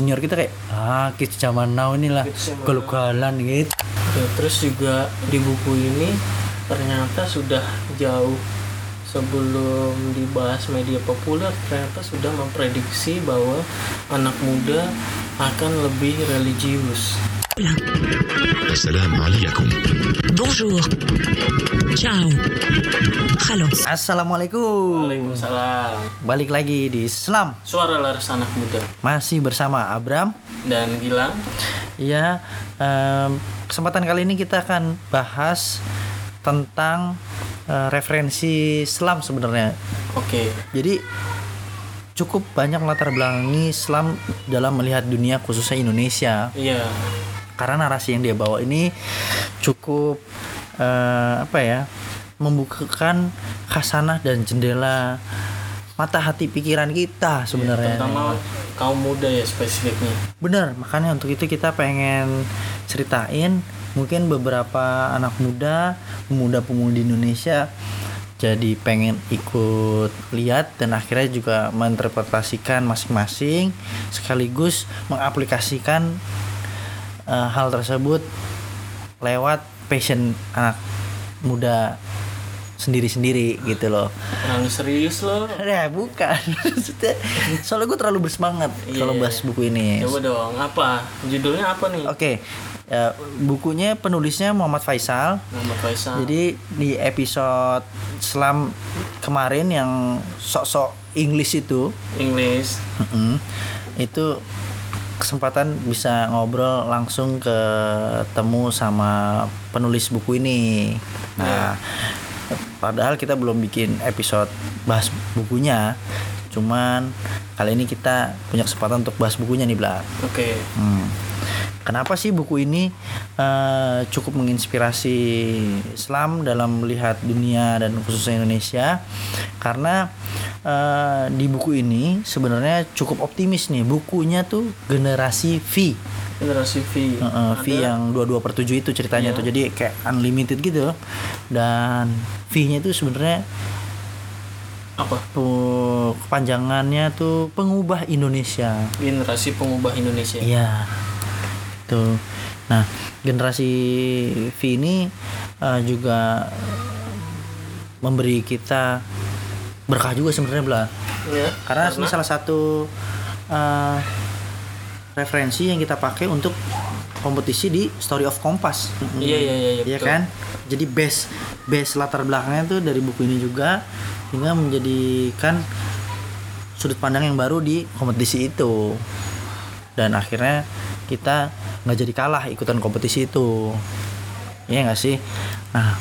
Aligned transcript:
junior 0.00 0.16
kita 0.16 0.32
kayak 0.32 0.52
ah 0.72 1.12
kids 1.20 1.36
zaman 1.36 1.76
now 1.76 1.92
inilah 1.92 2.24
galugalan 2.64 3.36
gitu 3.44 3.68
Oke, 4.10 4.26
terus 4.34 4.58
juga 4.58 5.06
di 5.30 5.38
buku 5.38 5.70
ini 5.76 6.10
ternyata 6.66 7.28
sudah 7.28 7.62
jauh 7.94 8.34
sebelum 9.06 9.94
dibahas 10.16 10.66
media 10.66 10.98
populer 11.06 11.52
ternyata 11.70 12.02
sudah 12.02 12.32
memprediksi 12.34 13.22
bahwa 13.22 13.62
anak 14.10 14.34
muda 14.42 14.90
akan 15.38 15.86
lebih 15.86 16.18
religius. 16.26 17.14
Assalamualaikum. 17.60 19.68
alaikum. 19.68 20.32
Bonjour. 20.32 20.80
Ciao. 21.92 22.24
Halo. 23.52 23.68
Assalamualaikum. 23.84 25.04
Waalaikumsalam. 25.04 26.24
Balik 26.24 26.48
lagi 26.48 26.88
di 26.88 27.04
Islam. 27.04 27.52
Suara 27.60 28.00
Laras 28.00 28.32
Anak 28.32 28.48
Muda. 28.56 28.80
Masih 29.04 29.44
bersama 29.44 29.92
Abram 29.92 30.32
dan 30.64 30.88
Gilang. 31.04 31.36
Iya. 32.00 32.40
Um, 32.80 33.36
kesempatan 33.68 34.08
kali 34.08 34.24
ini 34.24 34.40
kita 34.40 34.64
akan 34.64 34.96
bahas 35.12 35.84
tentang 36.40 37.20
uh, 37.68 37.92
referensi 37.92 38.88
Islam 38.88 39.20
sebenarnya. 39.20 39.76
Oke. 40.16 40.32
Okay. 40.32 40.46
Jadi 40.72 40.96
cukup 42.16 42.40
banyak 42.56 42.80
latar 42.80 43.12
belakangi 43.12 43.68
Islam 43.68 44.16
dalam 44.48 44.80
melihat 44.80 45.04
dunia 45.04 45.44
khususnya 45.44 45.76
Indonesia. 45.76 46.48
Iya 46.56 46.88
karena 47.60 47.84
narasi 47.84 48.16
yang 48.16 48.24
dia 48.24 48.32
bawa 48.32 48.64
ini 48.64 48.88
cukup 49.60 50.16
eh, 50.80 51.34
apa 51.44 51.58
ya 51.60 51.84
membukakan 52.40 53.28
khasanah 53.68 54.24
dan 54.24 54.48
jendela 54.48 55.20
mata 56.00 56.16
hati 56.16 56.48
pikiran 56.48 56.88
kita 56.96 57.44
sebenarnya 57.44 58.00
Terutama 58.00 58.32
kaum 58.80 58.96
muda 58.96 59.28
ya 59.28 59.44
spesifiknya. 59.44 60.08
bener 60.40 60.72
makanya 60.80 61.12
untuk 61.12 61.28
itu 61.28 61.44
kita 61.44 61.76
pengen 61.76 62.48
ceritain 62.88 63.60
mungkin 63.92 64.32
beberapa 64.32 65.12
anak 65.12 65.36
muda 65.36 66.00
pemuda-pemudi 66.32 67.04
Indonesia 67.04 67.68
jadi 68.40 68.72
pengen 68.80 69.20
ikut 69.28 70.08
lihat 70.32 70.80
dan 70.80 70.96
akhirnya 70.96 71.28
juga 71.28 71.58
menginterpretasikan 71.76 72.80
masing-masing 72.88 73.68
sekaligus 74.08 74.88
mengaplikasikan 75.12 76.16
eh, 77.30 77.48
hal 77.48 77.70
tersebut 77.70 78.18
lewat 79.20 79.60
passion 79.86 80.34
anak 80.52 80.74
muda 81.40 81.94
sendiri-sendiri 82.76 83.60
gitu 83.62 83.86
loh 83.86 84.08
Terlalu 84.40 84.68
serius 84.68 85.20
loh. 85.20 85.44
ya 85.60 85.86
bukan 85.86 86.32
soalnya 87.66 87.86
gue 87.86 87.98
terlalu 87.98 88.18
bersemangat 88.24 88.72
Iya. 88.86 88.98
kalau 88.98 89.14
bahas 89.14 89.36
buku 89.40 89.68
ini 89.68 90.00
Coba 90.00 90.18
dong, 90.18 90.52
apa? 90.56 90.88
Judulnya 91.28 91.64
apa 91.70 91.92
nih? 91.92 92.04
Oke, 92.08 92.32
ya, 92.88 93.12
bukunya 93.38 93.94
penulisnya 93.94 94.50
Muhammad 94.50 94.80
Faisal. 94.80 95.44
Muhammad 95.50 95.78
Faisal. 95.78 96.24
Jadi 96.24 96.42
di 96.72 96.96
episode 96.96 97.84
selam 98.18 98.72
kemarin 99.20 99.68
yang 99.68 99.90
sok-sok 100.38 100.96
English 101.12 101.58
itu, 101.58 101.92
English. 102.16 102.80
mm-mm, 102.98 103.36
itu 103.98 104.40
kesempatan 105.20 105.76
bisa 105.84 106.32
ngobrol 106.32 106.88
langsung 106.88 107.36
ketemu 107.36 108.72
sama 108.72 109.44
penulis 109.70 110.08
buku 110.08 110.40
ini. 110.40 110.96
Nah, 111.36 111.76
padahal 112.80 113.20
kita 113.20 113.36
belum 113.36 113.60
bikin 113.68 114.00
episode 114.02 114.48
bahas 114.88 115.12
bukunya, 115.36 115.94
cuman 116.50 117.12
kali 117.60 117.76
ini 117.76 117.84
kita 117.84 118.32
punya 118.48 118.64
kesempatan 118.64 119.04
untuk 119.04 119.14
bahas 119.20 119.36
bukunya 119.36 119.68
nih, 119.68 119.76
Bla. 119.76 120.00
Oke. 120.24 120.56
Hmm. 120.74 121.29
Kenapa 121.80 122.12
sih 122.12 122.28
buku 122.28 122.60
ini 122.60 122.92
eh, 123.34 124.00
cukup 124.06 124.36
menginspirasi 124.36 125.16
Islam 125.90 126.44
dalam 126.44 126.80
melihat 126.80 127.16
dunia 127.20 127.80
dan 127.80 127.96
khususnya 128.00 128.36
Indonesia? 128.36 129.00
Karena 129.56 130.12
eh, 130.60 131.24
di 131.30 131.48
buku 131.48 131.76
ini 131.76 132.20
sebenarnya 132.20 132.84
cukup 132.92 133.24
optimis 133.24 133.68
nih. 133.68 133.80
Bukunya 133.82 134.44
tuh 134.44 134.68
generasi 134.86 135.56
V, 135.58 135.96
Generasi 136.36 136.80
V. 136.80 136.92
Eh, 137.16 137.20
eh, 137.20 137.52
V 137.54 137.66
Ada- 137.70 137.84
yang 137.86 138.00
22 138.12 138.40
per 138.40 138.52
7 138.52 138.76
itu 138.76 138.90
ceritanya 138.92 139.32
Iya. 139.32 139.36
tuh. 139.36 139.44
Jadi 139.44 139.60
kayak 139.70 139.94
unlimited 140.06 140.56
gitu. 140.58 140.92
Dan 141.48 142.12
V-nya 142.48 142.80
itu 142.80 142.92
sebenarnya 142.92 143.44
apa? 144.96 145.16
tuh 145.32 146.12
kepanjangannya 146.18 147.12
tuh 147.14 147.48
pengubah 147.52 148.04
Indonesia. 148.06 148.76
Generasi 148.96 149.56
pengubah 149.56 149.92
Indonesia. 149.92 150.40
Iya. 150.40 150.84
Tuh. 151.90 152.14
Nah, 152.70 152.86
generasi 153.26 153.70
V 154.54 154.60
ini 154.78 155.10
eh, 155.58 155.80
juga 155.82 156.46
memberi 157.98 158.46
kita 158.46 159.02
berkah 159.90 160.14
juga 160.14 160.30
sebenarnya 160.30 160.62
Bla. 160.62 160.82
Ya, 161.34 161.50
Karena, 161.66 161.90
ini 161.90 162.06
salah 162.06 162.24
satu 162.24 162.86
eh, 163.50 163.98
referensi 165.18 165.66
yang 165.66 165.82
kita 165.82 165.98
pakai 165.98 166.30
untuk 166.30 166.54
kompetisi 167.20 167.68
di 167.68 167.90
Story 167.98 168.24
of 168.24 168.38
Kompas. 168.40 168.94
Iya, 169.20 169.36
iya, 169.36 169.36
iya, 169.36 169.54
iya, 169.58 169.82
Iya 169.84 169.98
betul. 169.98 170.08
kan? 170.08 170.20
Jadi 170.70 170.84
base 170.86 171.26
base 171.66 171.98
latar 171.98 172.22
belakangnya 172.24 172.64
tuh 172.70 172.78
dari 172.80 173.02
buku 173.02 173.26
ini 173.26 173.36
juga 173.42 173.82
hingga 174.30 174.54
menjadikan 174.54 175.58
sudut 176.78 176.96
pandang 176.96 177.28
yang 177.28 177.36
baru 177.36 177.60
di 177.60 177.84
kompetisi 177.98 178.48
itu. 178.48 178.96
Dan 179.98 180.16
akhirnya 180.16 180.64
kita 181.10 181.52
nggak 181.84 181.96
jadi 181.96 182.12
kalah 182.12 182.44
ikutan 182.52 182.78
kompetisi 182.82 183.24
itu. 183.24 183.72
Iya 184.70 184.86
nggak 184.86 185.00
sih? 185.00 185.16
Nah, 185.74 185.96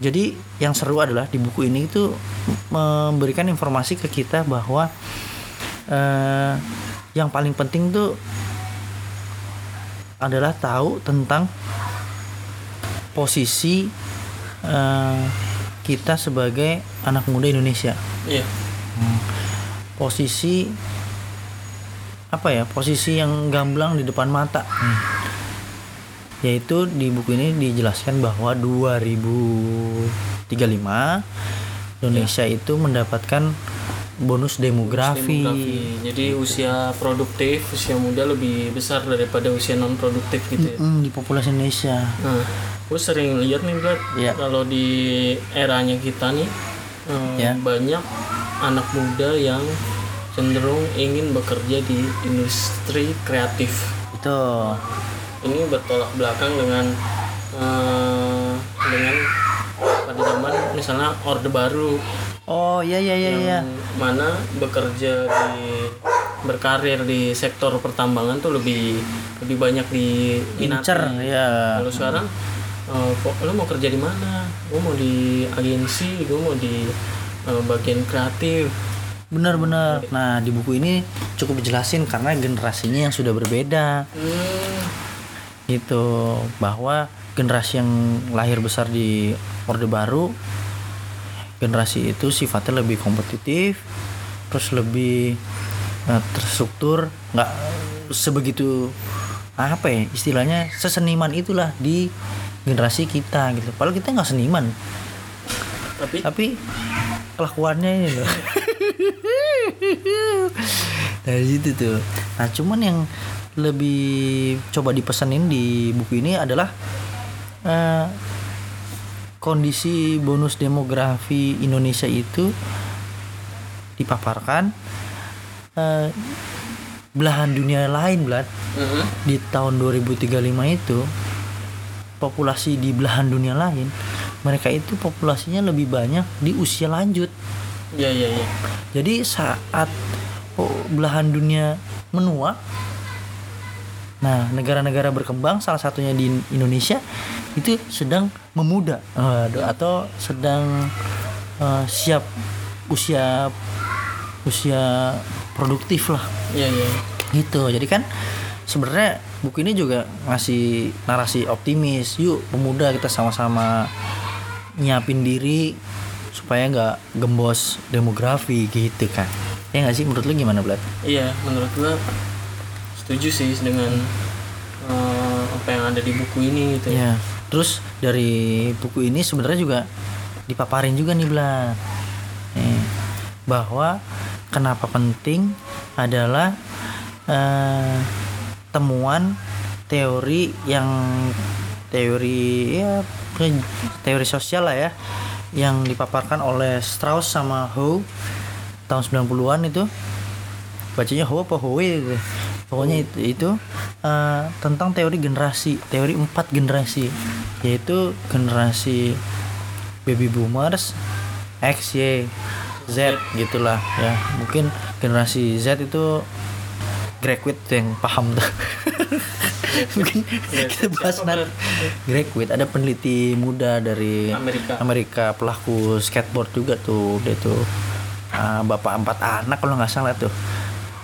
jadi 0.00 0.32
yang 0.56 0.72
seru 0.72 0.96
adalah 0.96 1.28
di 1.28 1.36
buku 1.36 1.68
ini 1.68 1.84
itu 1.84 2.08
memberikan 2.72 3.44
informasi 3.52 4.00
ke 4.00 4.08
kita 4.08 4.48
bahwa 4.48 4.88
eh, 5.86 6.54
yang 7.12 7.28
paling 7.28 7.52
penting 7.52 7.92
tuh 7.92 8.16
adalah 10.16 10.56
tahu 10.56 11.04
tentang 11.04 11.44
posisi 13.12 13.92
eh, 14.64 15.24
kita 15.84 16.16
sebagai 16.16 16.80
anak 17.04 17.28
muda 17.28 17.52
Indonesia. 17.52 17.92
Iya. 18.24 18.44
Posisi 20.00 20.64
apa 22.30 22.50
ya? 22.50 22.64
Posisi 22.64 23.18
yang 23.18 23.50
gamblang 23.50 23.98
di 23.98 24.02
depan 24.02 24.30
mata. 24.30 24.62
Hmm. 24.62 24.96
Yaitu 26.40 26.88
di 26.88 27.12
buku 27.12 27.36
ini 27.36 27.52
dijelaskan 27.52 28.24
bahwa 28.24 28.56
2035 28.56 30.48
Indonesia 32.00 32.44
itu 32.48 32.72
mendapatkan 32.80 33.52
bonus 34.20 34.56
demografi. 34.56 35.44
Demografi. 35.44 36.00
Jadi 36.00 36.32
usia 36.32 36.92
produktif, 36.96 37.72
usia 37.72 37.96
muda 37.96 38.24
lebih 38.24 38.72
besar 38.72 39.04
daripada 39.04 39.52
usia 39.52 39.76
non 39.76 39.96
produktif 39.96 40.40
gitu 40.48 40.64
ya. 40.64 40.76
Hmm, 40.80 41.04
di 41.04 41.12
populasi 41.12 41.52
Indonesia. 41.52 42.08
Nah, 42.24 42.40
gue 42.88 42.98
sering 43.00 43.36
lihat 43.40 43.60
nih 43.60 43.76
Brad, 43.76 44.00
Iya. 44.16 44.32
kalau 44.36 44.64
di 44.64 44.86
eranya 45.52 45.96
kita 46.00 46.32
nih 46.32 46.48
eh, 47.10 47.36
Ya. 47.36 47.52
banyak 47.56 48.00
anak 48.60 48.86
muda 48.92 49.32
yang 49.36 49.60
cenderung 50.34 50.82
ingin 50.94 51.34
bekerja 51.34 51.82
di 51.84 52.06
industri 52.26 53.14
kreatif. 53.26 53.70
Itu. 54.14 54.74
Ini 55.46 55.66
bertolak 55.72 56.12
belakang 56.14 56.52
dengan 56.58 56.86
eh, 57.56 58.52
dengan 58.90 59.16
pada 59.80 60.20
zaman 60.20 60.54
misalnya 60.76 61.08
Orde 61.24 61.48
Baru 61.48 61.96
Oh, 62.50 62.82
iya 62.82 62.98
iya 62.98 63.14
iya 63.14 63.30
iya. 63.30 63.58
yang 63.62 63.70
mana 63.94 64.34
bekerja 64.58 65.22
di 65.30 65.86
berkarir 66.42 67.06
di 67.06 67.30
sektor 67.30 67.78
pertambangan 67.78 68.42
tuh 68.42 68.58
lebih 68.58 68.98
lebih 69.38 69.54
banyak 69.54 69.86
di 69.86 70.40
Incer 70.58 70.98
ya. 71.22 71.78
Kalau 71.78 71.92
sekarang 71.94 72.26
eh, 72.90 73.10
kok 73.22 73.38
lo 73.46 73.54
mau 73.54 73.70
kerja 73.70 73.86
di 73.86 73.94
mana? 74.02 74.50
Gue 74.66 74.82
mau 74.82 74.90
di 74.98 75.46
agensi, 75.46 76.26
gue 76.26 76.38
mau 76.42 76.58
di 76.58 76.90
eh, 77.46 77.62
bagian 77.70 78.02
kreatif. 78.10 78.66
Benar-benar. 79.30 80.10
Nah, 80.10 80.42
di 80.42 80.50
buku 80.50 80.76
ini 80.82 81.06
cukup 81.38 81.62
dijelasin 81.62 82.04
karena 82.04 82.34
generasinya 82.34 83.08
yang 83.08 83.14
sudah 83.14 83.30
berbeda. 83.30 84.04
Hmm, 84.10 84.82
Gitu. 85.70 86.06
Bahwa 86.58 87.06
generasi 87.38 87.78
yang 87.78 87.90
lahir 88.34 88.58
besar 88.58 88.90
di 88.90 89.30
Orde 89.70 89.86
Baru 89.86 90.34
generasi 91.60 92.16
itu 92.16 92.32
sifatnya 92.32 92.80
lebih 92.80 92.96
kompetitif, 92.96 93.76
terus 94.48 94.72
lebih 94.72 95.36
eh, 96.08 96.22
terstruktur, 96.32 97.12
nggak 97.36 97.50
sebegitu 98.10 98.88
apa 99.60 99.92
ya 99.92 100.08
istilahnya 100.16 100.72
seseniman 100.72 101.30
itulah 101.36 101.76
di 101.76 102.08
generasi 102.64 103.04
kita 103.04 103.52
gitu. 103.60 103.70
Padahal 103.76 103.92
kita 103.92 104.16
nggak 104.16 104.28
seniman, 104.32 104.72
tapi 106.00 106.24
tapi 106.24 106.46
kelakuannya 107.36 107.90
ini 108.00 108.08
loh 108.16 108.28
dari 111.26 111.44
situ 111.46 111.70
tuh 111.76 111.98
Nah, 112.40 112.48
cuman 112.48 112.80
yang 112.80 112.98
lebih 113.60 114.56
coba 114.72 114.96
dipesenin 114.96 115.50
di 115.50 115.92
buku 115.92 116.24
ini 116.24 116.40
adalah 116.40 116.72
eh, 117.68 118.06
kondisi 119.36 120.16
bonus 120.16 120.56
demografi 120.56 121.60
Indonesia 121.60 122.08
itu 122.08 122.48
dipaparkan 124.00 124.72
eh, 125.76 126.08
belahan 127.12 127.52
dunia 127.52 127.90
lain, 127.90 128.24
Blad. 128.24 128.48
Mhm. 128.78 129.02
Di 129.28 129.36
tahun 129.52 129.76
2035 129.76 130.40
itu 130.72 130.98
populasi 132.16 132.80
di 132.80 132.96
belahan 132.96 133.28
dunia 133.28 133.52
lain 133.52 133.88
mereka 134.40 134.72
itu 134.72 134.96
populasinya 134.96 135.60
lebih 135.68 135.88
banyak 135.88 136.24
di 136.40 136.56
usia 136.56 136.88
lanjut. 136.88 137.28
Iya 137.98 138.10
iya 138.10 138.28
iya. 138.30 138.46
Jadi 138.94 139.26
saat 139.26 139.90
oh, 140.54 140.70
belahan 140.90 141.30
dunia 141.34 141.74
menua, 142.14 142.58
nah 144.22 144.46
negara-negara 144.54 145.10
berkembang 145.10 145.58
salah 145.62 145.80
satunya 145.80 146.14
di 146.14 146.30
Indonesia 146.54 146.98
itu 147.58 147.74
sedang 147.90 148.30
memuda 148.54 149.02
Waduh, 149.18 149.66
atau 149.66 150.06
sedang 150.22 150.86
eh, 151.58 151.84
siap 151.90 152.22
usia 152.90 153.50
usia 154.46 155.14
produktif 155.58 156.10
lah 156.10 156.22
Iya 156.54 156.68
iya. 156.70 156.88
gitu. 157.34 157.70
Jadi 157.70 157.86
kan 157.86 158.02
sebenarnya 158.66 159.18
buku 159.42 159.66
ini 159.66 159.74
juga 159.74 160.06
ngasih 160.30 160.94
narasi 161.06 161.46
optimis. 161.50 162.18
Yuk 162.22 162.42
pemuda 162.54 162.94
kita 162.94 163.10
sama-sama 163.10 163.86
nyiapin 164.78 165.26
diri 165.26 165.74
supaya 166.30 166.66
nggak 166.70 166.94
gembos 167.18 167.78
demografi 167.90 168.70
gitu 168.70 169.06
kan. 169.10 169.26
Ya 169.70 169.86
nggak 169.86 169.94
sih 169.94 170.04
menurut 170.06 170.24
lu 170.26 170.34
gimana 170.34 170.62
Blat? 170.62 170.80
Iya, 171.06 171.30
menurut 171.46 171.70
gua 171.78 171.94
setuju 172.98 173.30
sih 173.30 173.50
dengan 173.62 173.90
eh, 174.90 175.42
apa 175.50 175.68
yang 175.70 175.84
ada 175.94 176.00
di 176.02 176.12
buku 176.14 176.38
ini 176.46 176.78
gitu 176.78 176.94
ya. 176.94 176.98
Ya. 176.98 177.12
Terus 177.50 177.82
dari 177.98 178.70
buku 178.78 179.10
ini 179.10 179.26
sebenarnya 179.26 179.58
juga 179.58 179.78
dipaparin 180.46 180.94
juga 180.94 181.14
nih 181.14 181.28
Blat. 181.30 181.76
Nih, 182.58 182.82
bahwa 183.46 184.02
kenapa 184.50 184.86
penting 184.90 185.54
adalah 185.98 186.54
eh, 187.26 187.98
temuan 188.70 189.34
teori 189.90 190.54
yang 190.70 190.86
teori 191.90 192.78
ya 192.78 193.02
teori 194.06 194.22
sosial 194.22 194.70
lah 194.70 194.76
ya 194.78 194.90
yang 195.50 195.82
dipaparkan 195.82 196.38
oleh 196.38 196.78
Strauss 196.78 197.30
sama 197.30 197.66
Howe 197.74 198.02
tahun 198.86 199.26
90-an 199.26 199.66
itu. 199.66 199.84
Bacanya 200.94 201.26
Howe 201.26 201.42
apa 201.46 201.56
Howe 201.58 201.82
gitu. 201.82 202.16
pokoknya 202.70 203.02
itu, 203.02 203.18
itu 203.34 203.48
eh, 204.06 204.42
tentang 204.62 204.94
teori 204.94 205.18
generasi 205.18 205.82
teori 205.90 206.14
empat 206.14 206.54
generasi 206.54 207.10
yaitu 207.66 208.14
generasi 208.30 209.18
baby 210.06 210.30
boomers 210.30 210.94
X 211.58 211.98
Y 211.98 212.30
Z 212.90 213.18
gitulah 213.38 213.78
ya. 213.98 214.14
Mungkin 214.42 214.70
generasi 214.98 215.58
Z 215.58 215.82
itu 215.82 216.22
graduate 217.20 217.60
yang 217.70 217.92
paham 218.00 218.32
tuh. 218.32 218.48
Mungkin 219.96 220.24
kita 220.66 220.90
bahas 220.98 221.22
nanti. 221.22 221.46
Graduate 222.08 222.50
ada 222.50 222.64
peneliti 222.66 223.36
muda 223.36 223.78
dari 223.78 224.32
Amerika. 224.32 224.80
Amerika 224.80 225.24
pelaku 225.36 226.00
skateboard 226.00 226.50
juga 226.56 226.74
tuh. 226.80 227.20
Dia 227.22 227.36
tuh 227.38 227.60
ah, 228.34 228.64
bapak 228.64 229.04
empat 229.04 229.18
anak 229.44 229.58
kalau 229.60 229.76
nggak 229.76 229.92
salah 229.92 230.16
tuh. 230.16 230.32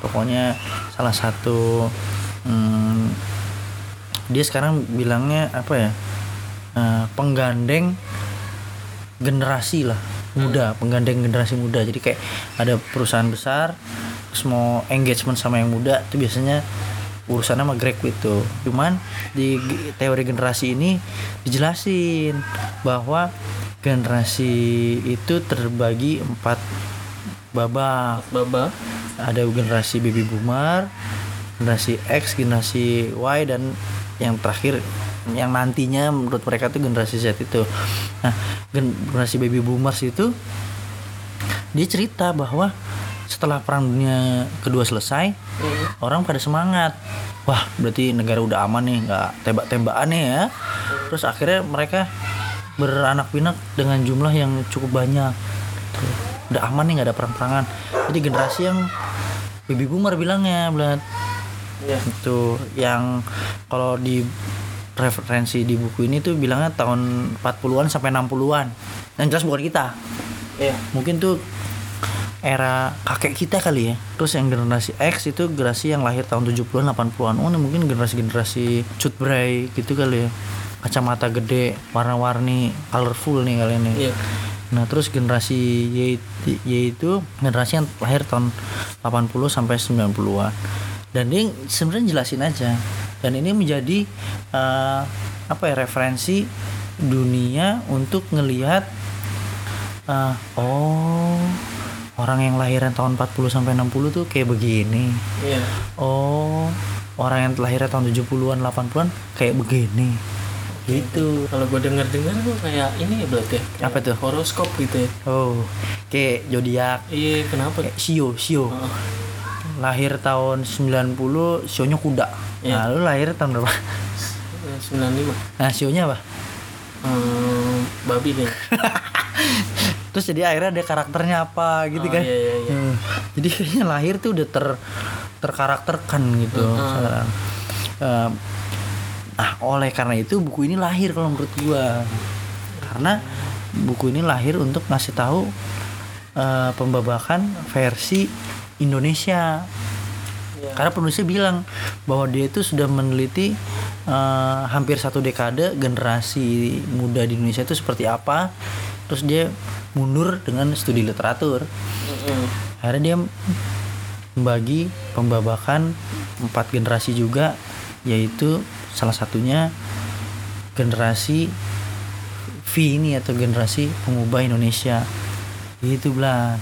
Pokoknya 0.02 0.56
salah 0.92 1.14
satu 1.14 1.88
hmm, 2.44 3.12
dia 4.32 4.44
sekarang 4.44 4.82
bilangnya 4.88 5.52
apa 5.52 5.74
ya? 5.76 5.90
Eh, 6.76 7.04
penggandeng 7.16 7.96
generasi 9.16 9.88
lah 9.88 10.00
muda. 10.36 10.76
Penggandeng 10.76 11.24
generasi 11.24 11.56
muda. 11.56 11.80
Jadi 11.80 11.98
kayak 12.02 12.20
ada 12.60 12.76
perusahaan 12.92 13.28
besar 13.28 13.72
terus 14.36 14.52
mau 14.52 14.84
engagement 14.92 15.40
sama 15.40 15.64
yang 15.64 15.72
muda 15.72 16.04
itu 16.12 16.20
biasanya 16.20 16.60
urusannya 17.24 17.64
sama 17.64 17.72
graduate 17.72 18.20
tuh 18.20 18.44
cuman 18.68 19.00
di 19.32 19.56
teori 19.96 20.28
generasi 20.28 20.76
ini 20.76 21.00
dijelasin 21.48 22.36
bahwa 22.84 23.32
generasi 23.80 24.52
itu 25.08 25.40
terbagi 25.40 26.20
empat 26.20 26.60
babak 27.56 28.28
Baba. 28.28 28.68
ada 29.16 29.40
generasi 29.48 30.04
baby 30.04 30.20
boomer, 30.28 30.92
generasi 31.56 31.96
X, 32.04 32.36
generasi 32.36 33.16
Y 33.16 33.38
dan 33.48 33.72
yang 34.20 34.36
terakhir 34.36 34.84
yang 35.32 35.48
nantinya 35.56 36.12
menurut 36.12 36.44
mereka 36.44 36.68
tuh 36.68 36.84
generasi 36.84 37.16
Z 37.16 37.40
itu. 37.40 37.64
Nah, 38.20 38.36
gen- 38.76 38.92
generasi 39.08 39.40
baby 39.40 39.64
boomers 39.64 40.04
itu 40.04 40.36
dia 41.72 41.86
cerita 41.88 42.36
bahwa 42.36 42.76
setelah 43.26 43.62
perang 43.62 43.86
dunia 43.86 44.46
kedua 44.62 44.82
selesai, 44.86 45.34
orang 46.00 46.22
pada 46.22 46.38
semangat. 46.38 46.94
Wah, 47.46 47.62
berarti 47.78 48.10
negara 48.10 48.42
udah 48.42 48.66
aman 48.66 48.82
nih, 48.82 48.98
nggak 49.06 49.28
tembak-tembakan 49.46 50.06
nih 50.10 50.22
ya. 50.26 50.42
Terus 51.10 51.22
akhirnya 51.22 51.62
mereka 51.62 52.10
beranak 52.76 53.30
pinak 53.30 53.54
dengan 53.78 54.02
jumlah 54.02 54.32
yang 54.34 54.52
cukup 54.68 55.04
banyak. 55.04 55.32
Tuh, 55.94 56.10
Udah 56.46 56.62
aman 56.70 56.86
nih 56.86 56.92
nggak 56.98 57.06
ada 57.10 57.16
perang-perangan. 57.16 57.64
Jadi 58.10 58.18
generasi 58.22 58.60
yang 58.70 58.78
baby 59.66 59.86
boomer 59.90 60.14
bilangnya, 60.14 60.70
Blat. 60.70 61.02
Iya. 61.82 61.98
Itu 62.02 62.58
yang 62.78 63.22
kalau 63.66 63.98
di 63.98 64.22
referensi 64.96 65.66
di 65.66 65.76
buku 65.76 66.08
ini 66.08 66.24
tuh 66.24 66.38
bilangnya 66.38 66.72
tahun 66.72 67.34
40-an 67.42 67.86
sampai 67.90 68.14
60-an. 68.14 68.66
Yang 69.18 69.26
jelas 69.34 69.44
bukan 69.44 69.62
kita. 69.66 69.84
Iya. 70.62 70.74
Mungkin 70.94 71.18
tuh 71.18 71.42
era 72.46 72.94
kakek 73.02 73.34
kita 73.34 73.58
kali 73.58 73.90
ya. 73.90 73.94
Terus 74.14 74.38
yang 74.38 74.46
generasi 74.46 74.94
X 75.02 75.26
itu 75.26 75.50
generasi 75.50 75.90
yang 75.90 76.06
lahir 76.06 76.22
tahun 76.22 76.46
70-an 76.46 76.94
80-an. 76.94 77.42
Oh, 77.42 77.50
ini 77.50 77.58
mungkin 77.58 77.90
generasi-generasi 77.90 78.86
cut 79.02 79.14
bray 79.18 79.66
gitu 79.74 79.98
kali 79.98 80.24
ya. 80.24 80.30
Kacamata 80.86 81.26
gede, 81.26 81.74
warna-warni, 81.90 82.70
colorful 82.94 83.42
nih 83.42 83.58
kali 83.58 83.74
ini. 83.82 83.92
Iya. 84.06 84.14
Nah, 84.78 84.86
terus 84.86 85.10
generasi 85.10 85.90
Y, 85.90 86.22
Y 86.62 86.94
itu 86.94 87.18
generasi 87.42 87.82
yang 87.82 87.86
lahir 87.98 88.22
tahun 88.22 88.54
80 89.02 89.50
sampai 89.50 89.82
90-an. 89.82 90.54
Dan 91.10 91.34
dia 91.34 91.50
sebenarnya 91.66 92.14
jelasin 92.14 92.46
aja. 92.46 92.70
Dan 93.26 93.34
ini 93.34 93.50
menjadi 93.50 94.06
eh, 94.54 95.02
apa 95.50 95.64
ya 95.66 95.74
referensi 95.74 96.46
dunia 96.94 97.82
untuk 97.90 98.22
ngelihat 98.30 98.86
eh, 100.06 100.34
oh 100.54 101.42
orang 102.16 102.40
yang 102.40 102.56
lahiran 102.56 102.92
tahun 102.92 103.16
40 103.16 103.52
sampai 103.52 103.76
60 103.76 104.08
tuh 104.12 104.24
kayak 104.24 104.48
begini. 104.48 105.12
Iya. 105.44 105.60
Oh, 106.00 106.68
orang 107.16 107.38
yang 107.44 107.52
lahirnya 107.56 107.88
tahun 107.88 108.08
70-an 108.08 108.60
80-an 108.60 109.08
kayak 109.36 109.54
begini. 109.56 110.16
Gitu. 110.86 111.50
Kalau 111.50 111.66
gue 111.66 111.80
denger-dengar 111.82 112.34
gue 112.40 112.56
kayak 112.62 112.94
ini 112.96 113.20
ya 113.20 113.26
berarti. 113.26 113.58
ya, 113.58 113.62
kayak 113.74 113.86
Apa 113.90 113.98
tuh? 114.00 114.14
Horoskop 114.22 114.68
gitu 114.78 115.02
ya. 115.02 115.08
Oh, 115.26 115.60
kayak 116.08 116.46
zodiak 116.46 117.00
Iya, 117.10 117.42
kenapa? 117.50 117.82
kayak 117.82 117.98
Sio, 117.98 118.32
Sio. 118.38 118.70
Oh, 118.70 118.90
Lahir 119.76 120.16
tahun 120.16 120.64
90, 120.64 121.68
sionya 121.68 121.98
kuda. 122.00 122.26
Iya. 122.64 122.72
Nah, 122.72 122.84
lu 122.96 123.04
lahir 123.04 123.34
tahun 123.36 123.60
berapa? 123.60 123.68
95. 123.68 125.36
Nah, 125.60 125.68
sionya 125.68 126.08
apa? 126.08 126.16
Hmm, 127.04 127.84
babi 128.08 128.30
deh. 128.32 128.48
Terus 130.16 130.32
jadi 130.32 130.48
akhirnya 130.48 130.80
ada 130.80 130.84
karakternya 130.88 131.36
apa 131.44 131.92
gitu 131.92 132.08
Oh, 132.08 132.12
kan. 132.16 132.24
iya, 132.24 132.36
iya, 132.40 132.54
iya. 132.56 132.72
Hmm. 132.72 132.94
Jadi 133.36 133.48
kayaknya 133.52 133.84
lahir 133.84 134.14
tuh 134.16 134.32
udah 134.32 134.46
ter 134.48 134.66
terkarakterkan 135.44 136.22
gitu 136.40 136.64
Heeh. 136.64 136.88
sekarang. 136.88 137.28
Eh, 138.00 138.30
nah, 139.36 139.50
oleh 139.60 139.92
karena 139.92 140.16
itu 140.16 140.40
buku 140.40 140.64
ini 140.64 140.80
lahir 140.80 141.12
kalau 141.12 141.36
menurut 141.36 141.52
gua. 141.60 142.00
Karena 142.80 143.20
buku 143.76 144.08
ini 144.08 144.24
lahir 144.24 144.56
untuk 144.56 144.88
ngasih 144.88 145.12
tahu 145.12 145.44
eh, 146.32 146.70
pembabakan 146.80 147.44
versi 147.68 148.24
Indonesia. 148.80 149.68
Iya. 150.56 150.72
Karena 150.72 150.90
penulisnya 150.96 151.28
bilang 151.28 151.56
bahwa 152.08 152.24
dia 152.24 152.48
itu 152.48 152.64
sudah 152.64 152.88
meneliti 152.88 153.52
eh, 154.08 154.62
hampir 154.72 154.96
satu 154.96 155.20
dekade 155.20 155.76
generasi 155.76 156.80
muda 156.88 157.20
di 157.28 157.36
Indonesia 157.36 157.68
itu 157.68 157.76
seperti 157.76 158.08
apa. 158.08 158.48
Terus 159.12 159.22
dia 159.28 159.52
mundur 159.96 160.44
dengan 160.44 160.76
studi 160.76 161.00
literatur. 161.00 161.64
Akhirnya 162.84 163.02
dia 163.02 163.16
membagi 164.36 164.92
pembabakan 165.16 165.96
empat 166.44 166.68
generasi 166.68 167.16
juga, 167.16 167.56
yaitu 168.04 168.60
salah 168.92 169.16
satunya 169.16 169.72
generasi 170.76 171.48
V 172.68 172.72
ini 173.00 173.16
atau 173.16 173.32
generasi 173.32 173.88
pengubah 174.04 174.44
Indonesia. 174.44 175.00
Itu 175.80 176.12
belah. 176.12 176.60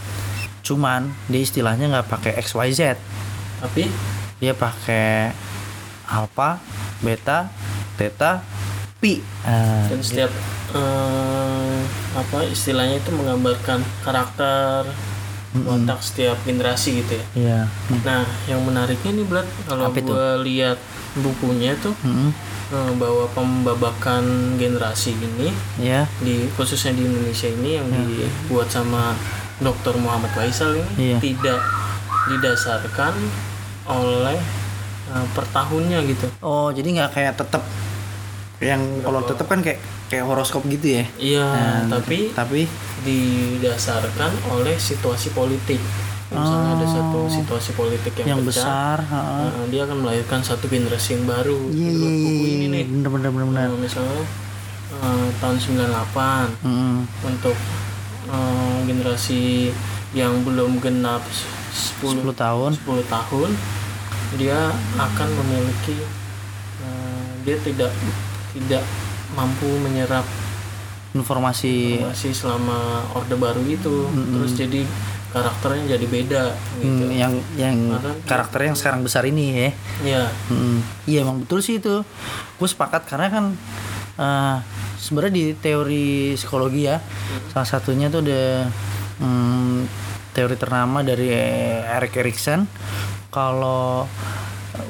Cuman 0.63 1.11
dia 1.27 1.43
istilahnya 1.43 1.91
nggak 1.91 2.07
pakai 2.07 2.33
XYZ. 2.39 2.95
Tapi 3.59 3.91
dia 4.39 4.55
pakai 4.55 5.35
alpha 6.07 6.63
beta 7.03 7.51
theta 7.99 8.45
pi 9.05 9.21
Nah, 9.45 9.85
dan 9.87 10.01
setiap 10.01 10.33
eh, 10.73 11.79
apa 12.15 12.39
istilahnya 12.47 12.97
itu 12.97 13.13
menggambarkan 13.13 13.85
karakter 14.01 14.89
watak 15.55 16.01
setiap 16.01 16.35
generasi 16.43 16.99
gitu 16.99 17.15
ya 17.15 17.25
iya 17.37 17.61
nah 18.03 18.25
yang 18.45 18.59
menariknya 18.61 19.13
nih 19.13 19.23
Blad 19.23 19.47
kalau 19.65 19.87
gue 19.93 20.27
lihat 20.43 20.81
bukunya 21.15 21.79
tuh 21.79 21.95
Mm-mm. 22.03 22.35
eh, 22.73 22.93
bahwa 22.97 23.29
pembabakan 23.31 24.25
generasi 24.57 25.15
ini 25.15 25.55
ya 25.79 26.11
di 26.19 26.51
khususnya 26.51 26.91
di 26.93 27.05
Indonesia 27.05 27.47
ini 27.47 27.71
yang 27.77 27.87
dibuat 27.87 28.67
sama 28.67 29.15
Dr. 29.61 29.95
Muhammad 29.95 30.35
Faisal 30.35 30.75
ini 30.75 31.15
Iya. 31.15 31.19
tidak 31.23 31.61
didasarkan 32.27 33.15
oleh 33.87 34.41
eh, 35.07 35.27
per 35.31 35.45
tahunnya 35.47 36.03
gitu. 36.03 36.27
oh 36.41 36.73
jadi 36.73 36.89
nggak 36.91 37.11
kayak 37.15 37.35
tetap 37.37 37.63
yang 38.57 38.81
kalau 39.01 39.21
tetap 39.21 39.47
kan 39.47 39.61
kayak 39.61 39.79
kayak 40.07 40.25
horoskop 40.25 40.63
gitu 40.65 40.95
ya 40.95 41.05
Iya, 41.17 41.45
Nah, 41.45 41.81
tapi 41.91 42.31
tapi 42.31 42.71
didasarkan 43.05 44.31
oleh 44.49 44.75
situasi 44.75 45.31
politik. 45.31 45.79
Misalnya 46.27 46.75
ada 46.75 46.87
satu 46.89 47.21
situasi 47.29 47.71
politik 47.73 48.11
yang, 48.17 48.27
Oh. 48.27 48.31
yang 48.33 48.41
pecah, 48.43 48.51
besar 48.51 48.99
ha. 49.05 49.21
nah, 49.45 49.67
dia 49.69 49.85
akan 49.85 50.03
melahirkan 50.03 50.41
satu 50.41 50.67
generasi 50.67 51.15
yang 51.15 51.25
baru. 51.25 51.61
iya 51.71 51.91
iya 51.93 52.11
iya 52.11 52.11
buku 52.25 52.43
iya, 52.43 52.57
ini 52.57 52.67
nih. 52.73 52.85
bener 52.89 53.11
bener 53.13 53.31
bener 53.31 53.47
bener 53.49 53.69
Nah, 53.69 53.79
misalnya 53.79 54.23
eh, 54.95 55.27
tahun 55.37 55.57
98 55.57 56.65
Mm-mm. 56.65 56.95
untuk 57.23 57.57
eh, 58.27 58.79
generasi 58.85 59.71
yang 60.13 60.43
belum 60.43 60.79
genap 60.81 61.23
10 62.03 62.23
10 62.23 62.35
tahun 62.35 62.71
10 62.81 63.03
tahun 63.07 63.51
dia 64.35 64.59
akan 64.97 65.29
memiliki 65.37 65.99
eh, 66.81 67.29
dia 67.45 67.57
tidak 67.61 67.93
tidak 68.55 68.83
mampu 69.35 69.67
menyerap 69.79 70.23
informasi 71.13 71.99
informasi 72.01 72.31
selama 72.31 72.79
orde 73.13 73.35
baru 73.35 73.63
itu. 73.65 74.07
Terus 74.11 74.53
jadi 74.55 74.83
karakternya 75.31 75.99
jadi 75.99 76.07
beda 76.07 76.43
gitu. 76.79 77.05
Mm, 77.05 77.11
yang 77.11 77.33
yang 77.55 77.77
Karena- 77.91 78.19
karakter 78.23 78.61
yang 78.65 78.77
sekarang 78.79 79.03
besar 79.03 79.27
ini 79.27 79.45
ya. 79.51 79.71
Ya 80.03 80.23
Mm, 80.47 80.79
iya 81.05 81.19
emang 81.23 81.43
betul 81.43 81.59
sih 81.59 81.79
itu. 81.79 82.07
Gue 82.55 82.69
sepakat 82.69 83.07
karena 83.07 83.31
kan 83.31 83.45
eh, 84.15 84.57
sebenarnya 84.97 85.35
di 85.35 85.45
teori 85.55 86.07
psikologi 86.39 86.87
ya 86.87 87.03
salah 87.51 87.67
satunya 87.67 88.07
tuh 88.07 88.23
ada 88.23 88.71
mm, 89.19 89.77
teori 90.31 90.55
ternama 90.55 91.03
dari 91.03 91.31
Erik 91.83 92.15
Erikson. 92.17 92.67
Kalau 93.31 94.07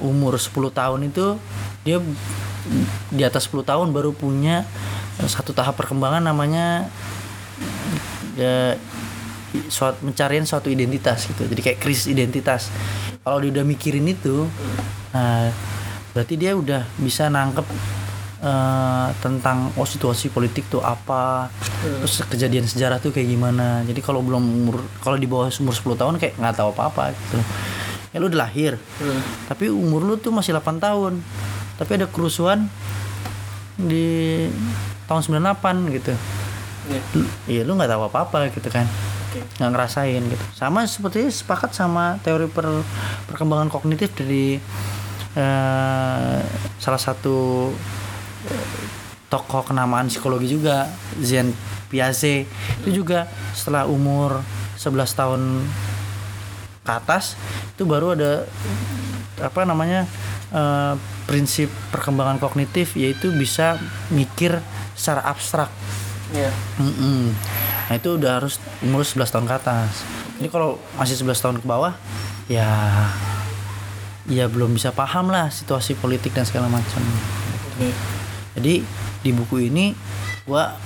umur 0.01 0.37
10 0.37 0.53
tahun 0.71 1.09
itu 1.09 1.37
dia 1.81 2.01
di 3.13 3.23
atas 3.23 3.49
10 3.49 3.65
tahun 3.65 3.89
baru 3.93 4.17
punya 4.17 4.65
satu 5.23 5.55
tahap 5.55 5.79
perkembangan 5.79 6.25
namanya 6.25 6.91
ya, 8.35 8.75
suatu 9.71 10.03
pencarian 10.03 10.43
suatu 10.45 10.69
identitas 10.73 11.31
gitu. 11.31 11.47
Jadi 11.47 11.61
kayak 11.63 11.79
krisis 11.79 12.11
identitas. 12.11 12.69
Kalau 13.23 13.41
dia 13.41 13.51
udah 13.61 13.65
mikirin 13.65 14.05
itu 14.09 14.49
nah 15.15 15.47
berarti 16.11 16.35
dia 16.35 16.59
udah 16.59 16.83
bisa 16.99 17.31
nangkep 17.31 17.67
eh, 18.43 19.09
tentang 19.23 19.71
oh 19.79 19.87
situasi 19.87 20.31
politik 20.35 20.67
tuh 20.67 20.83
apa 20.83 21.47
terus 22.03 22.27
kejadian 22.27 22.67
sejarah 22.67 22.99
tuh 22.99 23.15
kayak 23.15 23.31
gimana. 23.31 23.87
Jadi 23.87 24.01
kalau 24.03 24.21
belum 24.21 24.43
umur 24.43 24.83
kalau 25.01 25.15
di 25.21 25.31
bawah 25.31 25.49
umur 25.63 25.75
10 25.75 26.01
tahun 26.01 26.15
kayak 26.19 26.35
nggak 26.41 26.55
tahu 26.59 26.69
apa 26.75 26.83
apa 26.91 27.03
gitu. 27.15 27.39
Ya 28.15 28.23
lu 28.23 28.31
udah 28.31 28.47
lahir. 28.47 28.79
Hmm. 29.03 29.23
tapi 29.51 29.71
umur 29.71 30.07
lu 30.07 30.15
tuh 30.19 30.31
masih 30.31 30.55
8 30.55 30.79
tahun 30.79 31.19
tapi 31.75 31.91
ada 31.95 32.07
kerusuhan 32.07 32.71
di 33.75 34.47
tahun 35.05 35.23
98 35.23 35.93
gitu 35.93 36.13
ya. 36.87 37.01
Lu- 37.13 37.31
Iya. 37.45 37.63
Lu 37.65 37.75
nggak 37.75 37.91
tahu 37.91 38.03
apa-apa 38.07 38.49
gitu 38.51 38.69
kan. 38.69 38.87
Nggak 39.59 39.71
ngerasain 39.71 40.23
gitu. 40.23 40.45
Sama 40.53 40.85
seperti 40.85 41.27
sepakat 41.27 41.73
sama 41.73 42.21
teori 42.21 42.47
per- 42.47 42.87
perkembangan 43.27 43.69
kognitif 43.69 44.15
dari 44.15 44.61
eh, 45.35 46.39
salah 46.79 47.01
satu 47.01 47.69
eh, 48.47 48.67
tokoh 49.27 49.67
kenamaan 49.67 50.07
psikologi 50.07 50.47
juga 50.47 50.87
Jean 51.19 51.51
Piaget. 51.91 52.47
Itu 52.85 53.03
juga 53.03 53.27
setelah 53.51 53.85
umur 53.85 54.39
11 54.77 54.87
tahun 55.11 55.43
ke 56.85 56.93
atas 56.93 57.35
itu 57.73 57.83
baru 57.83 58.13
ada 58.13 58.45
apa 59.41 59.65
namanya 59.65 60.05
eh, 60.55 60.95
prinsip 61.27 61.69
perkembangan 61.91 62.39
kognitif 62.39 62.95
yaitu 62.95 63.35
bisa 63.35 63.77
mikir 64.15 64.63
secara 64.95 65.27
abstrak 65.27 65.69
ya 66.33 66.51
Mm-mm. 66.81 67.35
Nah 67.85 67.95
itu 68.01 68.17
udah 68.17 68.41
harus 68.41 68.57
umur 68.81 69.05
11 69.05 69.29
tahun 69.29 69.47
ke 69.49 69.55
atas. 69.61 69.93
Ini 70.41 70.49
kalau 70.49 70.81
masih 70.97 71.21
11 71.21 71.45
tahun 71.45 71.57
ke 71.61 71.67
bawah, 71.69 71.93
ya, 72.49 72.69
ya 74.29 74.49
belum 74.49 74.73
bisa 74.73 74.91
paham 74.91 75.29
lah 75.29 75.53
situasi 75.53 75.95
politik 76.01 76.33
dan 76.33 76.49
segala 76.49 76.73
macam. 76.73 77.05
Oke. 77.77 77.93
Jadi 78.57 78.75
di 79.21 79.31
buku 79.37 79.69
ini 79.69 79.93
gua 80.49 80.77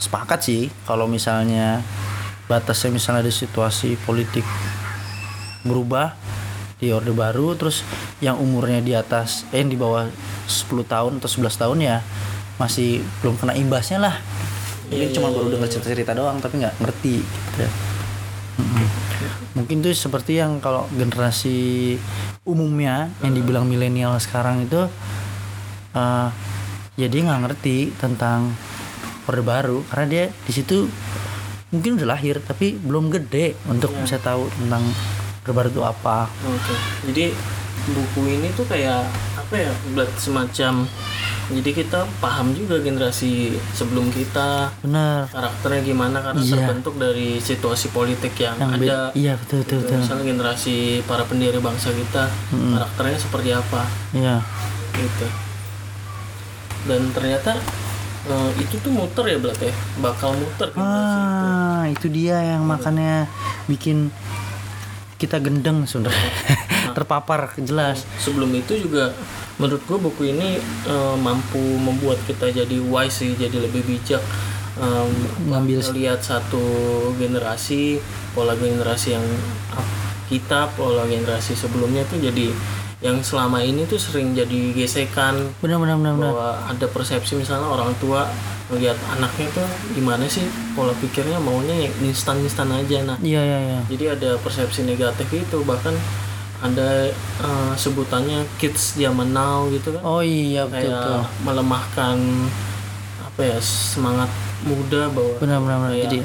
sepakat 0.00 0.40
sih 0.40 0.62
kalau 0.88 1.04
misalnya 1.04 1.84
batasnya 2.48 2.96
misalnya 2.96 3.28
ada 3.28 3.32
situasi 3.32 4.00
politik 4.00 4.44
berubah 5.60 6.16
di 6.80 6.88
orde 6.90 7.12
baru 7.12 7.54
terus 7.54 7.84
yang 8.24 8.40
umurnya 8.40 8.80
di 8.80 8.96
atas 8.96 9.44
eh 9.52 9.60
yang 9.60 9.68
di 9.68 9.76
bawah 9.76 10.08
10 10.48 10.66
tahun 10.88 11.12
atau 11.20 11.28
11 11.28 11.60
tahun 11.60 11.78
ya 11.84 11.96
masih 12.56 13.04
belum 13.20 13.36
kena 13.36 13.54
imbasnya 13.54 14.00
lah 14.00 14.16
ini 14.90 15.12
cuma 15.14 15.30
baru 15.30 15.52
dengar 15.54 15.70
cerita-cerita 15.70 16.16
doang 16.16 16.42
tapi 16.42 16.64
nggak 16.64 16.76
ngerti 16.82 17.22
gitu. 17.22 17.68
Mm-mm. 18.60 18.86
mungkin 19.54 19.80
tuh 19.80 19.94
seperti 19.94 20.40
yang 20.40 20.58
kalau 20.58 20.88
generasi 20.92 21.96
umumnya 22.44 23.12
yang 23.22 23.32
dibilang 23.36 23.64
milenial 23.68 24.18
sekarang 24.18 24.64
itu 24.66 24.88
eh 25.94 26.28
ya 26.98 27.06
dia 27.08 27.20
nggak 27.24 27.40
ngerti 27.48 27.96
tentang 27.96 28.52
orde 29.24 29.40
baru 29.40 29.80
karena 29.88 30.06
dia 30.10 30.24
di 30.44 30.52
situ 30.52 30.84
mungkin 31.70 31.96
udah 31.96 32.08
lahir 32.18 32.42
tapi 32.42 32.74
belum 32.76 33.14
gede 33.14 33.54
untuk 33.70 33.94
bisa 34.02 34.18
tahu 34.18 34.50
tentang 34.58 34.82
baru 35.52 35.68
itu 35.68 35.80
apa 35.80 36.26
Oke, 36.42 36.74
jadi 37.06 37.34
buku 37.82 38.20
ini 38.30 38.48
tuh 38.52 38.64
kayak 38.64 39.08
apa 39.34 39.54
ya, 39.56 39.72
buat 39.90 40.06
semacam 40.14 40.84
jadi 41.50 41.70
kita 41.74 41.98
paham 42.20 42.54
juga 42.54 42.78
generasi 42.78 43.50
sebelum 43.72 44.06
kita 44.08 44.70
bener 44.80 45.26
karakternya 45.26 45.82
gimana 45.84 46.18
karena 46.20 46.38
Iya. 46.38 46.54
terbentuk 46.62 46.94
dari 46.96 47.28
situasi 47.36 47.90
politik 47.90 48.36
yang, 48.36 48.54
yang 48.54 48.70
ada. 48.72 48.98
iya 49.12 49.34
betul 49.34 49.60
betul 49.60 49.76
Gitu. 49.76 49.86
betul 49.88 49.98
Misalnya 49.98 50.24
generasi 50.28 50.76
para 51.04 51.24
pendiri 51.24 51.58
bangsa 51.58 51.90
kita 51.90 52.30
karakternya 52.52 53.18
seperti 53.18 53.50
apa 53.50 53.82
iya 54.12 54.38
gitu. 54.92 55.26
Dan 56.82 57.10
ternyata 57.10 57.58
eh, 58.22 58.50
itu 58.56 58.76
tuh 58.78 58.90
muter 58.90 59.24
ya 59.26 59.36
Blat 59.36 59.58
ya, 59.58 59.72
bakal 59.98 60.32
muter 60.32 60.68
generasi 60.70 61.18
itu. 61.18 61.46
ah 61.48 61.84
itu 61.88 62.06
dia 62.08 62.36
yang 62.46 62.62
makanya 62.62 63.26
bikin 63.66 64.12
kita 65.20 65.36
gendeng 65.36 65.84
sebenarnya. 65.84 66.32
Terpapar 66.96 67.52
jelas. 67.58 68.08
Sebelum 68.16 68.48
itu 68.52 68.74
juga 68.80 69.12
menurut 69.54 69.84
gue 69.84 69.98
buku 70.00 70.22
ini 70.26 70.56
eh, 70.86 71.16
mampu 71.16 71.60
membuat 71.60 72.16
kita 72.24 72.48
jadi 72.50 72.80
wise 72.80 73.20
sih 73.20 73.36
jadi 73.36 73.60
lebih 73.60 73.84
bijak 73.84 74.24
Em, 74.72 75.12
Ngambil- 75.44 75.82
melihat 75.84 76.16
satu 76.18 76.62
generasi 77.14 78.00
pola 78.30 78.54
generasi 78.54 79.12
yang 79.12 79.26
ap- 79.68 79.92
kita 80.24 80.72
pola 80.72 81.04
generasi 81.04 81.52
sebelumnya 81.52 82.00
tuh 82.06 82.16
jadi 82.16 82.48
yang 83.00 83.24
selama 83.24 83.64
ini 83.64 83.88
tuh 83.88 83.96
sering 83.96 84.36
jadi 84.36 84.76
gesekan. 84.76 85.56
Benar 85.64 85.80
benar 85.80 85.96
benar 85.96 86.12
benar. 86.20 86.32
Bahwa 86.36 86.50
ada 86.68 86.86
persepsi 86.88 87.32
misalnya 87.40 87.64
orang 87.64 87.96
tua 87.96 88.28
melihat 88.70 88.96
anaknya 89.10 89.50
tuh 89.50 89.66
gimana 89.96 90.28
sih 90.30 90.46
pola 90.78 90.94
pikirnya 91.00 91.40
maunya 91.42 91.88
yang 91.88 91.94
instan 92.04 92.38
instan 92.44 92.70
aja. 92.70 93.02
Nah 93.02 93.16
iya 93.24 93.42
iya 93.42 93.58
iya. 93.58 93.80
jadi 93.90 94.04
ada 94.14 94.30
persepsi 94.38 94.86
negatif 94.86 95.26
itu 95.32 95.58
bahkan 95.66 95.96
ada 96.60 97.08
eh, 97.40 97.72
sebutannya 97.74 98.44
kids 98.60 99.00
zaman 99.00 99.32
now 99.32 99.66
gitu 99.72 99.96
kan. 99.96 100.02
Oh 100.04 100.22
iya 100.22 100.68
betul 100.68 100.92
kayak 100.92 101.02
betul. 101.02 101.20
melemahkan 101.48 102.16
apa 103.26 103.40
ya 103.40 103.58
semangat 103.64 104.30
muda 104.68 105.08
bahwa 105.08 105.32
benar 105.40 105.58
benar 105.64 105.78
benar. 105.88 105.96
jadi 105.96 106.18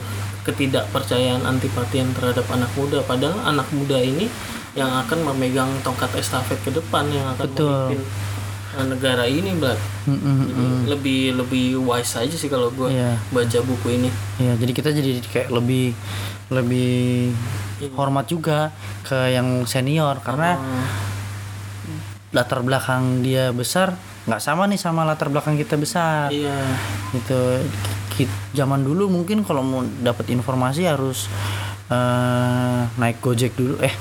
ketidakpercayaan 0.45 1.41
antipatian 1.47 2.13
terhadap 2.13 2.45
anak 2.51 2.69
muda. 2.77 3.01
Padahal 3.01 3.41
anak 3.47 3.65
muda 3.73 3.97
ini 3.97 4.29
yang 4.75 4.91
akan 4.91 5.23
memegang 5.23 5.71
tongkat 5.81 6.11
estafet 6.19 6.59
ke 6.61 6.69
depan 6.69 7.07
yang 7.07 7.25
akan 7.31 7.47
Betul. 7.47 7.71
memimpin 7.89 8.01
eh, 8.75 8.85
negara 8.91 9.23
ini. 9.23 9.55
Mm, 9.55 10.11
mm, 10.11 10.37
Jadi 10.51 10.65
lebih 10.91 11.21
lebih 11.39 11.65
wise 11.79 12.19
aja 12.19 12.35
sih 12.35 12.51
kalau 12.51 12.67
gue 12.75 12.91
Iya. 12.91 13.15
baca 13.31 13.59
buku 13.63 13.87
ini 13.95 14.09
Iya, 14.35 14.59
jadi 14.59 14.71
kita 14.75 14.89
jadi 14.91 15.23
kayak 15.23 15.49
lebih 15.49 15.95
lebih 16.51 17.31
Iya. 17.79 17.89
hormat 17.95 18.27
juga 18.27 18.75
ke 19.01 19.31
yang 19.31 19.63
senior 19.63 20.19
karena 20.21 20.59
Oh, 20.59 20.85
latar 22.35 22.59
belakang 22.61 23.23
dia 23.23 23.55
besar 23.55 23.95
nggak 24.27 24.41
sama 24.43 24.67
nih 24.67 24.75
sama 24.75 25.07
latar 25.07 25.31
belakang 25.31 25.55
kita 25.55 25.79
besar 25.79 26.27
iya 26.27 26.67
gitu 27.15 27.63
zaman 28.51 28.83
dulu 28.83 29.07
mungkin 29.07 29.47
kalau 29.47 29.63
mau 29.63 29.81
dapat 30.03 30.35
informasi 30.35 30.83
harus 30.83 31.31
eh, 31.87 32.81
naik 32.97 33.23
gojek 33.23 33.55
dulu 33.55 33.79
eh 33.79 33.93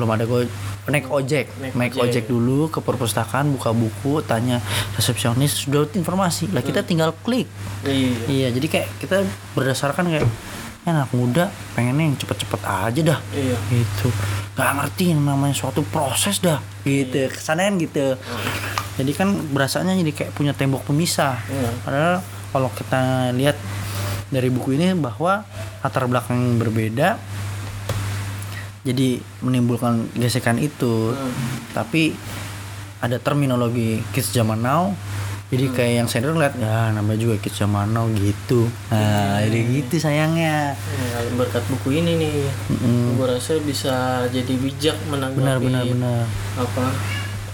belum 0.00 0.16
ada 0.16 0.24
go 0.24 0.40
naik 0.88 1.12
ojek. 1.12 1.52
Naik 1.60 1.74
naik, 1.76 1.92
ojek. 1.92 2.02
ojek 2.08 2.24
dulu 2.32 2.72
ke 2.72 2.80
perpustakaan 2.80 3.52
buka 3.52 3.76
buku 3.76 4.24
tanya 4.24 4.64
resepsionis 4.96 5.52
sudah 5.68 5.84
informasi. 5.92 6.48
Lah 6.56 6.64
kita 6.64 6.80
tinggal 6.80 7.12
klik. 7.20 7.44
Iya. 7.84 8.24
Iya 8.24 8.48
jadi 8.56 8.66
kayak 8.72 8.88
kita 8.96 9.28
berdasarkan 9.52 10.08
kayak 10.08 10.24
"Ya, 10.88 10.96
anak 10.96 11.12
muda 11.12 11.52
pengennya 11.76 12.08
yang 12.08 12.16
cepet-cepet 12.16 12.60
aja 12.64 13.00
dah. 13.04 13.20
Iya. 13.36 13.60
Gitu. 13.68 14.08
Nggak 14.56 14.70
ngerti 14.80 15.04
yang 15.12 15.20
namanya 15.20 15.52
suatu 15.52 15.84
proses 15.84 16.40
dah. 16.40 16.64
Gitu 16.88 17.28
kesannya 17.28 17.68
kan 17.68 17.74
gitu. 17.76 18.06
Jadi 18.96 19.12
kan 19.12 19.28
berasanya 19.52 19.92
jadi 20.00 20.12
kayak 20.16 20.32
punya 20.32 20.56
tembok 20.56 20.88
pemisah. 20.88 21.36
Iya. 21.44 21.70
padahal 21.84 22.16
kalau 22.50 22.68
kita 22.72 23.30
lihat 23.36 23.54
dari 24.30 24.48
buku 24.48 24.78
ini 24.78 24.94
bahwa 24.94 25.42
latar 25.82 26.06
belakang 26.06 26.38
yang 26.38 26.56
berbeda 26.58 27.18
jadi 28.84 29.20
menimbulkan 29.44 30.08
gesekan 30.16 30.56
itu. 30.56 31.12
Tapi 31.76 32.16
ada 33.00 33.16
terminologi 33.20 34.00
kids 34.12 34.32
zaman 34.32 34.60
now. 34.60 34.92
Jadi 35.50 35.66
kayak 35.74 35.92
yang 35.98 36.06
senior 36.06 36.38
lihat 36.38 36.54
ya 36.62 36.94
namanya 36.94 37.26
juga 37.26 37.34
kids 37.42 37.58
zaman 37.58 37.90
now 37.90 38.06
gitu. 38.14 38.70
Nah 38.94 39.42
jadi 39.42 39.58
gitu 39.82 39.98
sayangnya. 39.98 40.78
Ya, 40.78 41.18
berkat 41.34 41.66
buku 41.66 41.98
ini 41.98 42.22
nih. 42.22 42.46
Mm-mm. 42.70 43.18
gue 43.18 43.26
rasa 43.26 43.58
bisa 43.58 44.24
jadi 44.30 44.54
bijak 44.54 44.94
menanggapi 45.10 45.42
benar 45.42 45.58
benar 45.58 45.82
benar. 45.90 46.22
apa 46.54 46.84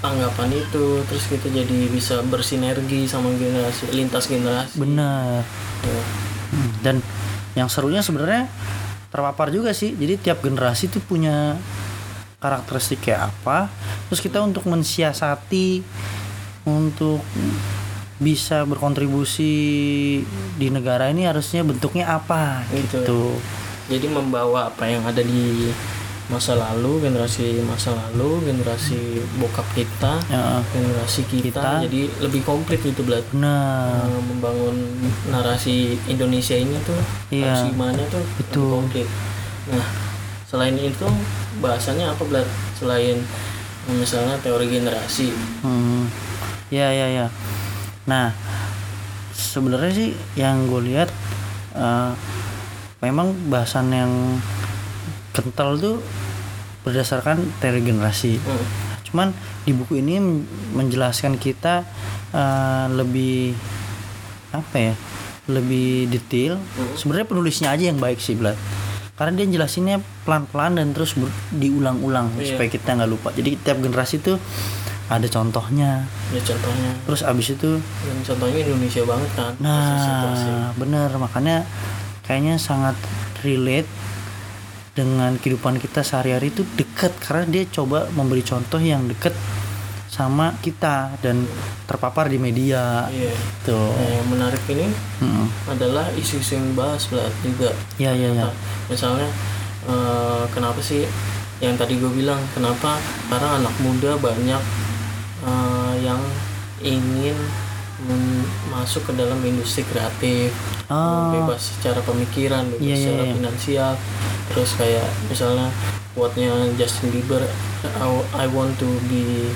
anggapan 0.04 0.60
itu. 0.60 1.00
Terus 1.08 1.24
kita 1.24 1.48
jadi 1.48 1.78
bisa 1.88 2.20
bersinergi 2.28 3.08
sama 3.08 3.32
generasi 3.32 3.88
lintas 3.96 4.28
generasi. 4.28 4.76
Benar. 4.76 5.40
Ya. 5.80 6.02
Hmm, 6.52 6.70
dan 6.84 6.96
yang 7.56 7.72
serunya 7.72 8.04
sebenarnya 8.04 8.44
terpapar 9.16 9.48
juga 9.48 9.72
sih. 9.72 9.96
Jadi 9.96 10.20
tiap 10.20 10.44
generasi 10.44 10.92
tuh 10.92 11.00
punya 11.00 11.56
karakteristik 12.36 13.08
kayak 13.08 13.32
apa. 13.32 13.72
Terus 14.12 14.20
kita 14.20 14.44
untuk 14.44 14.68
mensiasati 14.68 15.80
untuk 16.68 17.24
bisa 18.20 18.64
berkontribusi 18.64 19.52
di 20.56 20.68
negara 20.72 21.08
ini 21.12 21.28
harusnya 21.28 21.60
bentuknya 21.64 22.12
apa 22.16 22.64
Gitu. 22.72 23.00
gitu. 23.04 23.22
Jadi 23.88 24.06
membawa 24.12 24.68
apa 24.72 24.84
yang 24.88 25.04
ada 25.04 25.20
di 25.24 25.70
masa 26.26 26.58
lalu 26.58 26.98
generasi 27.00 27.62
masa 27.62 27.94
lalu 27.94 28.42
generasi 28.42 29.22
bokap 29.38 29.62
kita 29.72 30.18
ya 30.26 30.58
generasi 30.68 31.22
kita, 31.24 31.54
Kita. 31.54 31.70
jadi 31.86 32.02
lebih 32.18 32.42
komplit 32.42 32.82
gitu 32.82 33.06
belat 33.06 33.22
benar 33.30 34.02
Eh, 34.04 34.22
membangun 34.26 34.74
narasi 35.26 35.94
Indonesia 36.04 36.54
ini 36.54 36.74
tuh 36.82 36.98
Iya. 37.30 37.54
harus 37.54 37.70
gimana 37.70 38.02
tuh 38.10 38.18
lebih 38.18 38.36
Betul. 38.42 38.70
komplit 38.74 39.08
nah 39.70 39.86
selain 40.46 40.74
itu 40.74 41.06
bahasanya 41.58 42.10
apa 42.10 42.22
belat 42.22 42.46
selain 42.74 43.22
misalnya 43.86 44.34
teori 44.42 44.66
generasi 44.66 45.30
Hmm, 45.62 46.10
ya 46.70 46.90
ya 46.90 47.06
ya. 47.06 47.26
Nah, 48.04 48.34
sebenarnya 49.32 49.90
sih 49.90 50.10
yang 50.34 50.66
gue 50.66 50.82
lihat 50.84 51.06
eh, 51.72 52.10
memang 52.98 53.30
bahasan 53.46 53.90
yang 53.90 54.10
kental 55.36 55.76
tuh 55.76 55.96
berdasarkan 56.82 57.42
teori 57.58 57.82
generasi. 57.82 58.38
Hmm. 58.38 58.64
Cuman 59.02 59.28
di 59.62 59.72
buku 59.72 59.98
ini 59.98 60.16
men- 60.16 60.46
menjelaskan 60.72 61.36
kita 61.36 61.84
eh, 62.30 62.86
lebih 62.90 63.54
apa 64.50 64.76
ya? 64.76 64.94
Lebih 65.46 66.10
detail. 66.10 66.58
Sebenarnya 66.94 67.26
penulisnya 67.26 67.68
aja 67.70 67.86
yang 67.86 67.98
baik 67.98 68.18
sih, 68.18 68.34
Blat. 68.34 68.58
Karena 69.14 69.32
dia 69.34 69.46
jelasinnya 69.48 69.96
pelan-pelan 70.22 70.76
dan 70.76 70.92
terus 70.92 71.14
diulang-ulang 71.50 72.34
Iya. 72.36 72.52
supaya 72.52 72.68
kita 72.68 72.98
nggak 72.98 73.08
lupa. 73.08 73.28
Jadi 73.32 73.56
tiap 73.56 73.78
generasi 73.78 74.20
tuh 74.20 74.36
ada 75.06 75.24
contohnya. 75.24 76.02
ya 76.34 76.42
contohnya 76.42 76.90
Terus 77.06 77.22
abis 77.22 77.54
itu, 77.54 77.78
dan 77.78 78.16
contohnya 78.26 78.58
Indonesia 78.58 79.06
banget 79.06 79.30
kan 79.38 79.52
nah 79.62 80.74
bener 80.74 81.06
makanya 81.14 81.62
kayaknya 82.26 82.58
sangat 82.58 82.98
relate 83.46 83.86
dengan 84.96 85.36
kehidupan 85.36 85.76
kita 85.76 86.00
sehari-hari 86.00 86.48
itu 86.48 86.64
dekat 86.74 87.12
karena 87.20 87.44
dia 87.44 87.62
coba 87.68 88.08
memberi 88.16 88.40
contoh 88.40 88.80
yang 88.80 89.04
dekat 89.04 89.36
sama 90.08 90.56
kita 90.64 91.12
dan 91.20 91.44
terpapar 91.84 92.32
di 92.32 92.40
media. 92.40 93.04
Iya. 93.12 93.36
Tuh 93.68 93.92
nah, 93.92 94.08
yang 94.08 94.28
menarik 94.32 94.64
ini 94.72 94.88
Mm-mm. 95.20 95.46
adalah 95.68 96.08
isu-isu 96.16 96.56
yang 96.56 96.72
belat 96.72 97.04
juga. 97.44 97.70
Ya 98.00 98.16
ya 98.16 98.32
ya 98.32 98.48
misalnya 98.88 99.28
eh, 99.84 100.44
kenapa 100.56 100.80
sih 100.80 101.04
yang 101.60 101.76
tadi 101.76 102.00
gue 102.00 102.08
bilang 102.08 102.40
kenapa 102.56 102.96
sekarang 103.28 103.60
anak 103.60 103.74
muda 103.84 104.16
banyak 104.16 104.62
eh, 105.44 105.94
yang 106.00 106.20
ingin 106.80 107.36
masuk 108.68 109.08
ke 109.08 109.12
dalam 109.16 109.40
industri 109.40 109.80
kreatif 109.88 110.52
Oh. 110.86 111.34
bebas 111.34 111.74
secara 111.74 111.98
pemikiran 111.98 112.62
bebas 112.70 112.78
Iya, 112.78 112.94
iya, 112.94 113.02
secara 113.02 113.24
iya. 113.26 113.34
finansial. 113.34 113.92
Terus 114.54 114.70
kayak 114.78 115.08
misalnya 115.26 115.66
quote-nya 116.14 116.54
Justin 116.78 117.10
Bieber 117.10 117.42
I, 117.82 118.06
I 118.38 118.46
want 118.46 118.78
to 118.78 118.86
be 119.10 119.50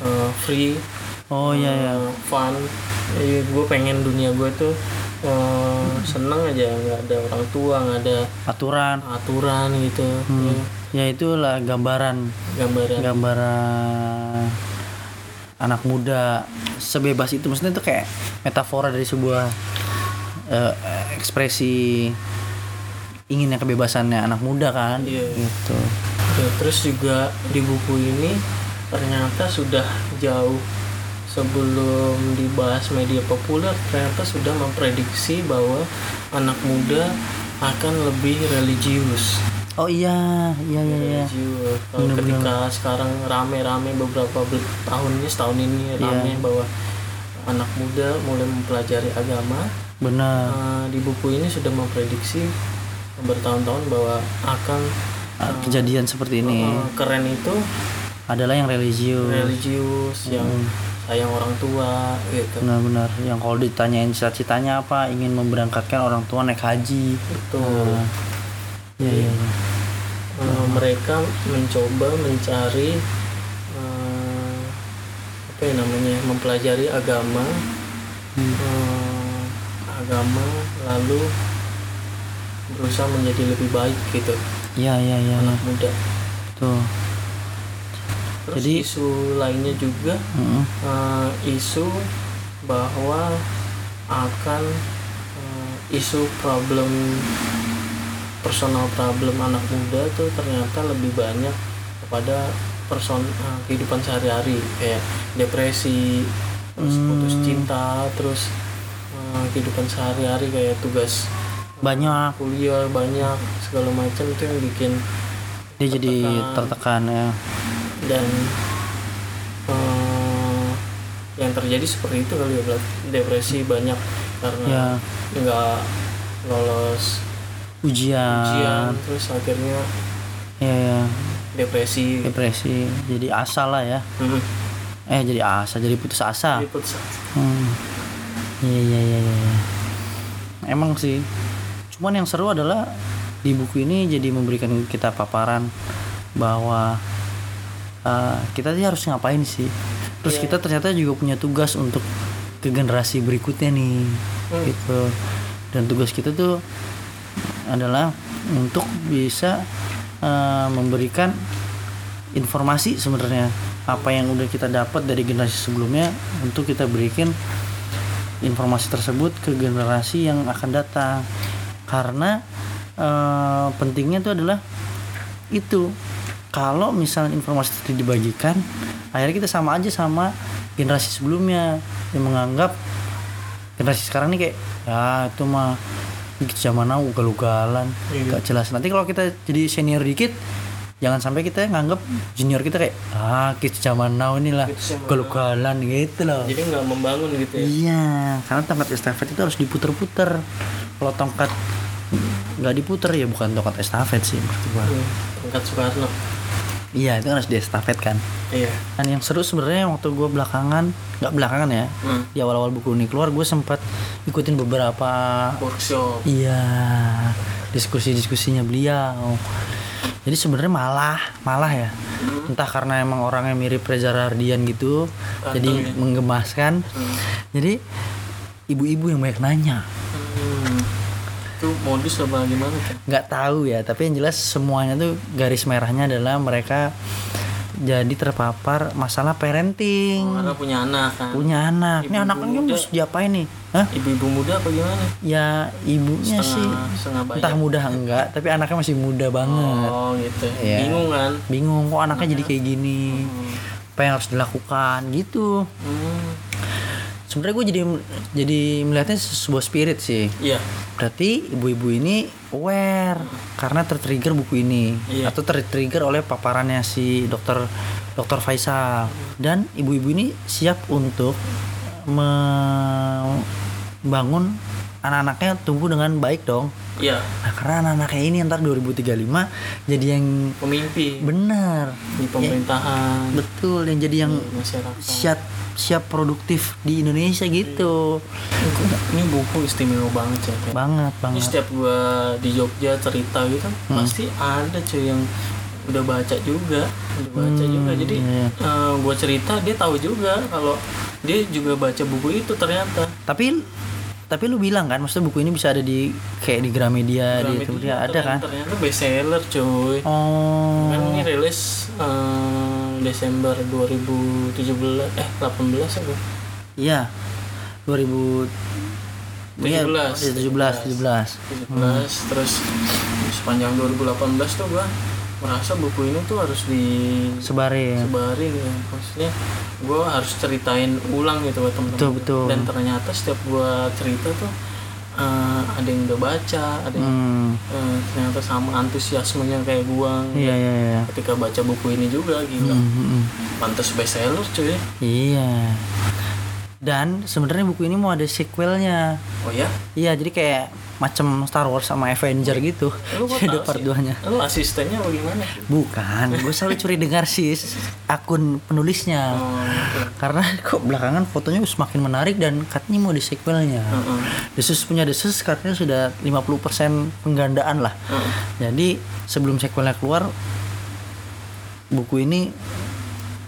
uh, 0.00 0.32
free 0.40 0.80
oh 1.28 1.52
ya 1.52 1.68
ya 1.68 1.92
uh, 2.00 2.08
fun. 2.24 2.56
Gue 3.20 3.64
pengen 3.68 4.00
dunia 4.00 4.32
gue 4.32 4.48
tuh 4.56 4.72
uh, 5.28 5.84
seneng 6.08 6.48
aja 6.48 6.72
nggak 6.72 6.98
ada 7.04 7.16
orang 7.28 7.44
tua 7.52 7.76
nggak 7.84 7.98
ada 8.08 8.18
aturan. 8.48 8.96
aturan 9.04 9.68
gitu. 9.84 10.08
Hmm. 10.32 10.48
Ya, 10.48 10.56
ya 10.96 11.04
itulah 11.12 11.60
gambaran. 11.60 12.32
Gambaran. 12.56 12.98
Gambaran 13.04 14.48
anak 15.64 15.82
muda 15.82 16.44
sebebas 16.76 17.32
itu 17.32 17.46
maksudnya 17.46 17.72
itu 17.72 17.80
kayak 17.80 18.04
metafora 18.40 18.88
dari 18.88 19.02
sebuah 19.02 19.48
eh, 20.48 20.72
ekspresi 21.16 22.08
inginnya 23.26 23.56
kebebasannya 23.56 24.20
anak 24.20 24.40
muda 24.40 24.68
kan 24.68 25.00
Iya. 25.02 25.24
gitu 25.34 25.78
Ya, 26.34 26.50
terus 26.58 26.82
juga 26.82 27.30
di 27.48 27.62
buku 27.62 27.94
ini 27.94 28.34
ternyata 28.90 29.46
sudah 29.46 29.86
jauh 30.18 30.58
sebelum 31.24 32.18
dibahas 32.34 32.90
media 32.90 33.22
populer 33.24 33.70
ternyata 33.88 34.26
sudah 34.26 34.50
memprediksi 34.52 35.46
bahwa 35.46 35.86
anak 36.30 36.58
muda 36.66 37.14
akan 37.62 37.94
lebih 38.10 38.34
religius. 38.50 39.38
Oh 39.76 39.88
iya. 39.88 40.16
Iya 40.60 40.80
iya, 40.80 40.98
iya. 40.98 41.24
Religius. 41.24 41.80
Kalau 41.88 42.06
ketika 42.14 42.54
sekarang 42.68 43.10
rame-rame 43.24 43.90
beberapa 43.94 44.38
tahun 44.84 45.10
ini 45.16 45.26
setahun 45.26 45.56
ini 45.56 45.96
rame 45.96 46.30
Iya. 46.30 46.38
bahwa 46.38 46.64
anak 47.44 47.68
muda 47.74 48.08
mulai 48.22 48.46
mempelajari 48.46 49.10
agama. 49.12 49.68
benar. 49.96 50.50
Eh, 50.50 50.84
di 50.90 50.98
buku 51.00 51.32
ini 51.32 51.46
sudah 51.46 51.70
memprediksi 51.70 52.44
bertahun-tahun 53.20 53.82
bahwa 53.88 54.16
akan 54.44 54.80
Ah, 55.34 55.50
kejadian 55.60 56.04
seperti 56.04 56.40
ini. 56.40 56.62
eh, 56.62 56.86
keren 56.94 57.24
itu 57.24 57.54
adalah 58.24 58.52
yang 58.52 58.66
religius. 58.66 59.24
religius 59.24 60.18
yang 60.28 60.44
sayang 61.04 61.28
orang 61.28 61.52
tua 61.56 62.14
gitu. 62.28 62.58
Benar-benar. 62.60 63.08
Yang 63.18 63.38
kalau 63.38 63.56
ditanyain 63.56 64.10
cita-citanya 64.10 64.80
apa 64.80 65.08
ingin 65.08 65.32
memberangkatkan 65.32 66.00
orang 66.00 66.22
tua 66.24 66.42
naik 66.42 66.58
haji. 66.58 67.16
Betul. 67.16 67.86
Nah, 67.88 68.04
iya 68.98 69.12
iya. 69.26 69.32
Eh, 70.34 70.66
mereka 70.74 71.22
mencoba 71.46 72.10
mencari 72.18 72.98
eh, 73.74 74.58
apa 75.50 75.62
ya 75.62 75.72
namanya 75.78 76.14
mempelajari 76.26 76.86
agama 76.90 77.46
eh, 78.38 79.40
agama 79.94 80.44
lalu 80.84 81.22
berusaha 82.74 83.06
menjadi 83.08 83.54
lebih 83.54 83.70
baik 83.70 83.94
gitu 84.10 84.34
iya 84.74 84.98
iya 84.98 85.16
iya 85.22 85.36
anak 85.38 85.54
iya. 85.54 85.64
muda 85.64 85.90
tuh 86.58 86.82
terus 88.44 88.54
Jadi- 88.58 88.82
isu 88.82 89.06
lainnya 89.38 89.74
juga 89.78 90.18
Mm-mm. 90.34 90.62
eh, 90.82 91.30
isu 91.54 91.86
bahwa 92.66 93.38
akan 94.10 94.62
eh, 95.38 95.74
isu 95.94 96.26
problem 96.42 96.90
personal 98.44 98.84
problem 98.92 99.34
anak 99.40 99.64
muda 99.64 100.04
tuh 100.14 100.28
ternyata 100.30 100.84
lebih 100.84 101.10
banyak 101.12 101.54
kepada 102.04 102.52
person 102.84 103.24
eh, 103.24 103.58
kehidupan 103.66 103.98
sehari-hari 103.98 104.60
kayak 104.76 105.00
depresi 105.34 106.22
terus 106.76 106.94
putus 107.00 107.34
cinta 107.40 108.04
terus 108.14 108.52
eh, 109.16 109.44
kehidupan 109.50 109.88
sehari-hari 109.88 110.52
kayak 110.52 110.76
tugas 110.78 111.24
banyak 111.80 112.36
kuliah 112.36 112.84
banyak 112.86 113.36
segala 113.60 113.88
macam 113.90 114.24
itu 114.26 114.42
yang 114.42 114.58
bikin 114.62 114.92
dia 115.74 115.88
jadi 115.90 116.14
Tertekan. 116.22 116.54
tertekan 116.54 117.02
ya 117.08 117.26
dan 118.04 118.26
yang 121.34 121.50
terjadi 121.50 121.82
seperti 121.82 122.22
itu 122.22 122.34
kali 122.38 122.54
ya 122.54 122.78
depresi 123.10 123.66
banyak 123.66 123.98
karena 124.38 124.66
Ya. 124.70 124.86
nggak 125.34 125.76
lolos 126.46 127.18
ujian, 127.84 128.42
ujian 128.48 128.90
terus 129.04 129.24
akhirnya 129.30 129.78
ya, 130.58 130.72
ya 130.72 130.98
depresi 131.54 132.24
depresi 132.24 132.88
jadi 133.06 133.30
asa 133.30 133.68
lah 133.68 133.82
ya 133.84 134.00
Hmm. 134.18 134.40
eh 135.04 135.20
jadi 135.22 135.44
asa 135.44 135.76
jadi 135.78 135.94
putus 136.00 136.24
asa 136.24 136.64
Jadi 136.64 136.72
putus 136.72 136.96
Hmm. 137.34 137.66
Iya 138.64 138.80
iya 138.80 139.00
iya 139.04 139.18
iya. 139.20 139.52
Emang 140.70 140.96
sih. 140.96 141.20
Cuman 141.92 142.16
yang 142.16 142.24
seru 142.24 142.48
adalah 142.48 142.88
di 143.44 143.52
buku 143.52 143.84
ini 143.84 144.08
jadi 144.08 144.32
memberikan 144.32 144.70
kita 144.88 145.12
paparan 145.12 145.68
bahwa 146.32 146.96
uh, 148.06 148.38
kita 148.56 148.72
sih 148.72 148.86
harus 148.86 149.02
ngapain 149.04 149.42
sih. 149.44 149.68
Terus 150.24 150.40
kita 150.40 150.56
ternyata 150.56 150.96
juga 150.96 151.12
punya 151.20 151.36
tugas 151.36 151.76
untuk 151.76 152.00
ke 152.64 152.72
generasi 152.72 153.20
berikutnya 153.20 153.68
nih. 153.74 154.08
Gitu. 154.64 155.00
Dan 155.76 155.84
tugas 155.84 156.14
kita 156.14 156.32
tuh 156.32 156.62
adalah 157.68 158.12
untuk 158.52 158.84
bisa 159.08 159.64
uh, 160.20 160.68
memberikan 160.72 161.32
informasi 162.34 162.98
sebenarnya. 162.98 163.48
Apa 163.84 164.16
yang 164.16 164.32
udah 164.32 164.48
kita 164.48 164.66
dapat 164.66 165.04
dari 165.04 165.28
generasi 165.28 165.68
sebelumnya 165.68 166.08
untuk 166.40 166.64
kita 166.64 166.88
berikan 166.88 167.28
informasi 168.40 168.88
tersebut 168.88 169.32
ke 169.44 169.52
generasi 169.56 170.24
yang 170.28 170.48
akan 170.48 170.70
datang. 170.72 171.20
Karena 171.84 172.40
eh, 172.96 173.68
pentingnya 173.76 174.24
itu 174.24 174.32
adalah 174.32 174.56
itu. 175.52 175.92
Kalau 176.48 176.96
misalnya 176.96 177.36
informasi 177.36 177.84
itu 177.84 177.92
dibagikan 177.98 178.56
akhirnya 179.14 179.34
kita 179.42 179.48
sama 179.50 179.78
aja 179.78 179.90
sama 179.94 180.34
generasi 180.74 181.22
sebelumnya 181.22 181.78
yang 182.10 182.22
menganggap 182.26 182.74
generasi 183.78 184.10
sekarang 184.10 184.34
nih 184.34 184.50
kayak 184.50 184.56
ya 184.86 185.30
itu 185.30 185.42
mah 185.46 185.78
zaman 186.54 186.86
now 186.86 187.00
ugal-ugalan 187.00 187.86
Iya. 188.10 188.34
gak 188.34 188.42
jelas 188.44 188.70
nanti 188.70 188.88
kalau 188.88 189.02
kita 189.02 189.30
jadi 189.42 189.66
senior 189.66 190.00
dikit 190.00 190.34
jangan 190.96 191.20
sampai 191.20 191.42
kita 191.42 191.66
nganggap 191.66 192.00
junior 192.32 192.60
kita 192.60 192.80
kayak 192.80 192.94
ah 193.12 193.52
kids 193.54 193.76
zaman 193.78 194.14
now 194.14 194.34
inilah 194.34 194.66
ugal-ugalan 195.04 195.76
gitu 195.80 196.24
loh 196.24 196.42
jadi 196.44 196.64
nggak 196.64 196.84
membangun 196.84 197.28
gitu 197.34 197.54
ya 197.54 197.64
Iya, 197.64 198.04
karena 198.42 198.62
tongkat 198.62 198.88
estafet 198.90 199.26
itu 199.28 199.40
harus 199.40 199.54
diputer-puter. 199.54 200.40
Kalau 200.94 201.12
tongkat 201.12 201.50
nggak 202.56 202.74
diputer 202.74 203.10
ya 203.12 203.26
bukan 203.26 203.52
tongkat 203.52 203.76
estafet 203.78 204.22
sih 204.22 204.38
gua. 204.72 204.86
Hmm. 204.86 205.04
Tongkat 205.42 205.62
Soekarno 205.66 206.06
Iya, 206.94 207.18
itu 207.18 207.26
kan 207.26 207.36
harus 207.36 207.50
diestafet 207.50 207.98
kan. 207.98 208.14
iya 208.48 208.70
Dan 208.94 209.18
yang 209.18 209.20
seru 209.20 209.42
sebenarnya 209.42 209.90
waktu 209.90 210.14
gua 210.14 210.30
belakangan, 210.30 210.94
nggak 211.18 211.32
belakangan 211.34 211.68
ya, 211.68 211.86
Hmm. 212.06 212.22
di 212.30 212.38
awal-awal 212.38 212.70
buku 212.70 212.94
ini 212.94 213.04
keluar, 213.04 213.34
gue 213.34 213.42
sempat 213.42 213.82
ikutin 214.24 214.54
beberapa 214.54 215.10
workshop 215.58 216.22
iya 216.22 216.62
diskusi-diskusinya 217.70 218.62
beliau. 218.62 219.34
Jadi 220.22 220.36
sebenarnya 220.38 220.72
malah, 220.72 221.20
malah 221.42 221.68
ya. 221.68 221.90
Entah 222.46 222.64
karena 222.64 223.02
emang 223.02 223.20
orangnya 223.20 223.52
mirip 223.52 223.82
Reza 223.82 224.08
Rahardian 224.08 224.62
gitu, 224.64 225.10
jadi 225.52 225.90
ya. 225.90 225.92
menggemaskan. 225.98 226.80
Hmm. 226.80 227.14
Jadi 227.52 227.76
ibu-ibu 228.66 229.10
yang 229.10 229.20
banyak 229.20 229.42
nanya. 229.42 229.82
Hmm. 229.82 230.23
Itu 231.64 231.72
modus 231.80 232.20
apa 232.20 232.44
gimana 232.44 232.76
kan 232.76 232.94
nggak 233.08 233.24
tahu 233.32 233.58
ya 233.64 233.80
tapi 233.80 234.00
yang 234.12 234.20
jelas 234.20 234.36
semuanya 234.36 235.00
tuh 235.00 235.16
garis 235.32 235.64
merahnya 235.64 236.04
adalah 236.12 236.36
mereka 236.36 236.92
jadi 237.74 238.14
terpapar 238.14 238.94
masalah 238.94 239.34
parenting. 239.34 240.22
Karena 240.22 240.54
punya 240.54 240.86
anak 240.86 241.10
kan? 241.18 241.34
Punya 241.34 241.74
anak. 241.74 242.06
Ini 242.06 242.22
anak 242.22 242.36
kan 242.38 242.48
harus 242.54 242.86
diapain 242.86 243.30
nih? 243.34 243.46
Hah? 243.74 243.90
ibu-ibu 243.90 244.30
muda 244.30 244.62
apa 244.62 244.70
gimana? 244.70 245.04
Ya 245.26 245.74
ibunya 245.82 246.38
sih. 246.38 246.62
setengah 246.62 246.86
setengah 246.94 247.22
banyak. 247.26 247.42
Entah 247.42 247.54
muda 247.58 247.78
enggak 247.82 248.24
tapi 248.30 248.46
anaknya 248.46 248.76
masih 248.78 248.94
muda 248.94 249.26
banget. 249.34 249.90
Oh 249.90 250.14
gitu. 250.14 250.46
Iya. 250.62 250.78
bingung 250.86 251.06
kan? 251.10 251.32
Bingung 251.50 251.84
kok 251.90 252.02
anaknya 252.06 252.26
jadi 252.38 252.42
kayak 252.46 252.62
gini? 252.62 253.26
Apa 253.98 254.00
yang 254.06 254.12
harus 254.22 254.28
dilakukan? 254.30 255.00
Gitu. 255.10 255.66
Hmm. 255.66 256.22
Sebenarnya 257.24 257.54
gue 257.54 257.66
jadi 257.66 257.80
jadi 258.32 258.60
melihatnya 258.82 259.16
sebuah 259.16 259.60
spirit 259.60 259.98
sih. 259.98 260.28
Iya. 260.38 260.58
Berarti 260.94 261.50
ibu-ibu 261.50 261.88
ini 261.88 262.24
aware 262.50 263.18
karena 263.54 263.82
tertrigger 263.82 264.32
buku 264.32 264.56
ini 264.56 264.94
Iya. 265.10 265.28
atau 265.28 265.40
tertrigger 265.40 266.02
oleh 266.02 266.20
paparannya 266.20 266.80
si 266.80 267.26
dokter 267.26 267.64
dokter 268.12 268.38
Faisal. 268.38 269.08
Dan 269.34 269.66
ibu-ibu 269.74 270.08
ini 270.10 270.30
siap 270.44 270.86
untuk 270.88 271.34
membangun 274.04 274.54
anak-anaknya 275.00 275.60
tumbuh 275.60 275.88
dengan 275.88 276.16
baik 276.16 276.44
dong. 276.44 276.72
iya. 276.96 277.20
Nah, 277.42 277.52
karena 277.52 277.74
anak-anaknya 277.82 278.22
ini 278.22 278.38
ntar 278.42 278.60
2035 278.60 279.48
jadi 279.84 280.06
yang 280.16 280.24
pemimpin. 280.56 281.20
Benar. 281.20 281.92
di 282.14 282.24
pemerintahan. 282.24 283.34
Betul, 283.34 283.88
yang 283.88 284.00
jadi 284.00 284.16
yang 284.24 284.32
masyarakat. 284.32 285.02
siap 285.02 285.36
siap 285.74 286.06
produktif 286.06 286.78
di 286.80 287.00
Indonesia 287.00 287.44
gitu. 287.44 288.22
ini 289.10 289.22
buku 289.26 289.62
istimewa 289.62 290.06
banget 290.08 290.40
ya 290.44 290.54
Ken. 290.60 290.72
Banget, 290.72 291.12
ini 291.12 291.20
banget. 291.20 291.42
setiap 291.42 291.66
gua 291.68 291.98
di 292.38 292.50
Jogja 292.50 292.92
cerita 292.96 293.42
gitu 293.46 293.66
Hmm. 293.84 293.96
pasti 293.96 294.24
ada 294.34 294.78
cuy 294.80 295.04
yang 295.04 295.20
udah 295.84 296.02
baca 296.02 296.36
juga 296.40 296.88
udah 297.16 297.30
baca 297.30 297.60
Hmm, 297.60 297.74
juga 297.74 297.92
jadi 297.94 298.16
iya. 298.16 298.46
eh, 298.48 298.92
gua 298.98 299.14
cerita 299.14 299.52
dia 299.58 299.74
tahu 299.74 299.94
juga 299.96 300.40
kalau 300.46 300.78
dia 301.20 301.42
juga 301.46 301.74
baca 301.74 302.02
buku 302.02 302.28
itu 302.36 302.52
ternyata 302.54 303.04
tapi 303.22 303.60
tapi 304.24 304.44
lu 304.46 304.56
bilang 304.56 304.86
kan 304.86 304.96
maksudnya 304.98 305.28
buku 305.28 305.38
ini 305.38 305.50
bisa 305.50 305.68
ada 305.68 305.80
di 305.80 306.08
kayak 306.40 306.60
di 306.62 306.70
Gramedia 306.70 307.28
di 307.38 307.52
Gramedia 307.54 307.62
itu 307.62 307.74
dia 307.76 307.94
ada 308.00 308.18
kan 308.18 308.38
ternyata 308.40 308.72
best 308.74 308.98
seller 308.98 309.42
cuy 309.44 309.98
oh 310.02 310.88
kan 310.88 311.00
ini 311.10 311.20
rilis 311.22 311.60
eh, 311.94 312.73
Desember 313.04 313.52
2017 313.68 315.20
eh 315.20 315.28
18 315.38 316.00
apa 316.00 316.14
iya. 316.80 317.06
2000 317.84 318.48
Iya, 319.54 319.86
17. 319.86 320.34
17 320.50 320.98
17 320.98 320.98
17 320.98 322.30
terus 322.32 322.52
sepanjang 323.30 323.70
2018 323.78 324.58
tuh 324.58 324.66
gua 324.66 324.82
merasa 325.38 325.76
buku 325.78 326.10
ini 326.10 326.18
tuh 326.26 326.42
harus 326.42 326.66
disebarin 326.66 328.02
sebarin 328.02 328.50
ya. 328.50 328.72
Maksudnya 328.90 329.30
gua 329.86 330.10
harus 330.10 330.32
ceritain 330.40 330.98
ulang 331.14 331.44
gitu 331.46 331.62
buat 331.62 331.74
temen-temen. 331.76 332.00
Betul, 332.00 332.10
betul. 332.18 332.44
dan 332.50 332.60
ternyata 332.66 333.10
setiap 333.14 333.38
gua 333.46 333.86
cerita 333.94 334.32
tuh 334.34 334.50
eh, 335.20 335.43
ada 335.74 335.88
yang 335.90 336.02
udah 336.06 336.18
baca 336.18 336.66
ada 336.86 336.96
yang 336.96 337.10
hmm. 337.10 337.74
eh, 337.74 337.96
ternyata 338.14 338.40
sama 338.40 338.70
antusiasmenya 338.78 339.62
kayak 339.66 339.84
gua. 339.90 340.22
Iya 340.32 340.54
iya 340.54 340.72
iya 340.74 341.00
ketika 341.10 341.34
baca 341.34 341.60
buku 341.66 341.98
ini 341.98 342.06
juga 342.08 342.42
gila. 342.46 342.74
Hmm, 342.74 342.90
hmm, 342.90 343.06
hmm. 343.10 343.22
pantas 343.58 343.90
bestseller 343.94 344.46
cuy. 344.54 344.74
Iya. 345.02 345.74
Dan 346.84 347.24
sebenarnya 347.24 347.64
buku 347.64 347.88
ini 347.88 347.96
mau 347.96 348.12
ada 348.12 348.24
sequelnya. 348.28 349.18
Oh 349.42 349.52
ya 349.52 349.66
iya 349.98 350.14
jadi 350.14 350.30
kayak 350.30 350.64
macam 351.02 351.42
Star 351.50 351.66
Wars 351.66 351.90
sama 351.90 352.14
Avenger 352.14 352.54
gitu 352.62 352.94
lu 353.18 353.26
jadi 353.42 353.58
part 353.66 353.82
sih? 353.82 353.86
2 353.86 354.06
nya 354.06 354.14
lu 354.30 354.38
asistennya 354.38 354.98
bagaimana 355.02 355.42
bukan 355.66 356.26
gue 356.38 356.52
selalu 356.54 356.74
curi 356.78 356.96
dengar 356.96 357.26
sih 357.26 357.58
akun 358.06 358.62
penulisnya 358.62 359.34
oh, 359.34 359.58
gitu. 359.66 360.00
karena 360.22 360.42
kok 360.62 360.80
belakangan 360.86 361.24
fotonya 361.26 361.60
semakin 361.66 362.00
menarik 362.02 362.36
dan 362.38 362.62
katanya 362.70 362.98
mau 363.02 363.12
di 363.14 363.22
sequelnya 363.22 363.82
Heeh. 363.82 364.20
desus 364.54 364.86
punya 364.86 365.02
desus 365.02 365.34
katanya 365.42 365.74
sudah 365.74 366.00
50% 366.22 367.26
penggandaan 367.26 367.82
lah 367.82 367.94
Heeh. 368.10 368.30
jadi 368.70 368.88
sebelum 369.26 369.58
sequelnya 369.58 369.98
keluar 369.98 370.30
buku 371.90 372.22
ini 372.22 372.54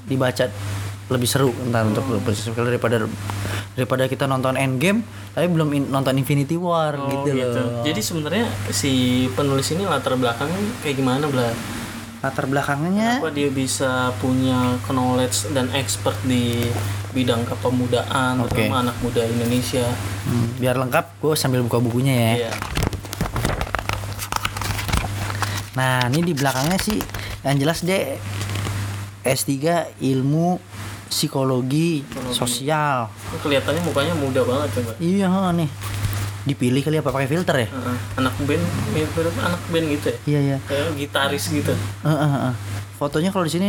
dibaca 0.06 0.50
lebih 1.06 1.28
seru 1.30 1.54
entar 1.62 1.86
untuk 1.86 2.02
sequel 2.34 2.66
daripada 2.66 3.06
daripada 3.78 4.10
kita 4.10 4.26
nonton 4.26 4.58
Endgame 4.58 5.06
tapi 5.36 5.52
belum 5.52 5.68
in- 5.70 5.92
nonton 5.92 6.16
Infinity 6.16 6.56
War 6.56 6.96
Oh, 6.96 7.12
gitu, 7.12 7.36
loh 7.36 7.84
Jadi 7.84 8.00
sebenarnya 8.00 8.48
si 8.72 8.92
penulis 9.30 9.68
ini 9.68 9.84
latar 9.84 10.16
belakangnya 10.16 10.56
kayak 10.80 10.96
gimana, 10.96 11.28
Bla? 11.28 11.52
latar 12.16 12.48
belakangnya 12.48 13.20
Kenapa 13.20 13.28
dia 13.30 13.52
bisa 13.52 13.90
punya 14.16 14.80
knowledge 14.88 15.52
dan 15.52 15.68
expert 15.70 16.16
di 16.24 16.64
bidang 17.12 17.44
kepemudaan, 17.44 18.40
Oke. 18.40 18.56
terutama 18.56 18.80
anak 18.82 18.96
muda 18.98 19.20
Indonesia? 19.22 19.84
Hmm, 20.24 20.56
biar 20.56 20.74
lengkap 20.74 21.20
gue 21.20 21.36
sambil 21.36 21.60
buka 21.60 21.78
bukunya 21.78 22.14
ya 22.16 22.32
Iya. 22.40 22.52
Nah, 25.76 26.08
ini 26.08 26.24
di 26.24 26.32
belakangnya 26.32 26.80
sih 26.80 26.96
yang 27.44 27.60
jelas 27.60 27.84
deh 27.84 28.16
S3 29.20 29.52
ilmu 30.00 30.56
psikologi, 31.06 32.02
sosial. 32.34 33.10
Ini 33.10 33.38
Kelihatannya 33.42 33.82
mukanya 33.86 34.14
muda 34.18 34.40
banget 34.42 34.68
coba. 34.80 34.92
Iya 34.98 35.28
nih. 35.54 35.68
Dipilih 36.46 36.82
kali 36.86 36.96
apa 37.02 37.10
pakai 37.10 37.26
filter 37.26 37.56
ya? 37.66 37.68
Heeh. 37.70 37.96
Anak 38.22 38.34
band, 38.46 38.64
mirip 38.94 39.10
anak 39.42 39.62
band 39.70 39.86
gitu 39.90 40.06
ya? 40.10 40.16
Iya 40.26 40.40
iya. 40.40 40.56
Kayak 40.66 40.94
gitaris 40.94 41.44
gitu. 41.50 41.72
Heeh, 42.06 42.28
heeh. 42.30 42.54
Fotonya 42.96 43.30
kalau 43.34 43.44
di 43.44 43.52
sini 43.52 43.68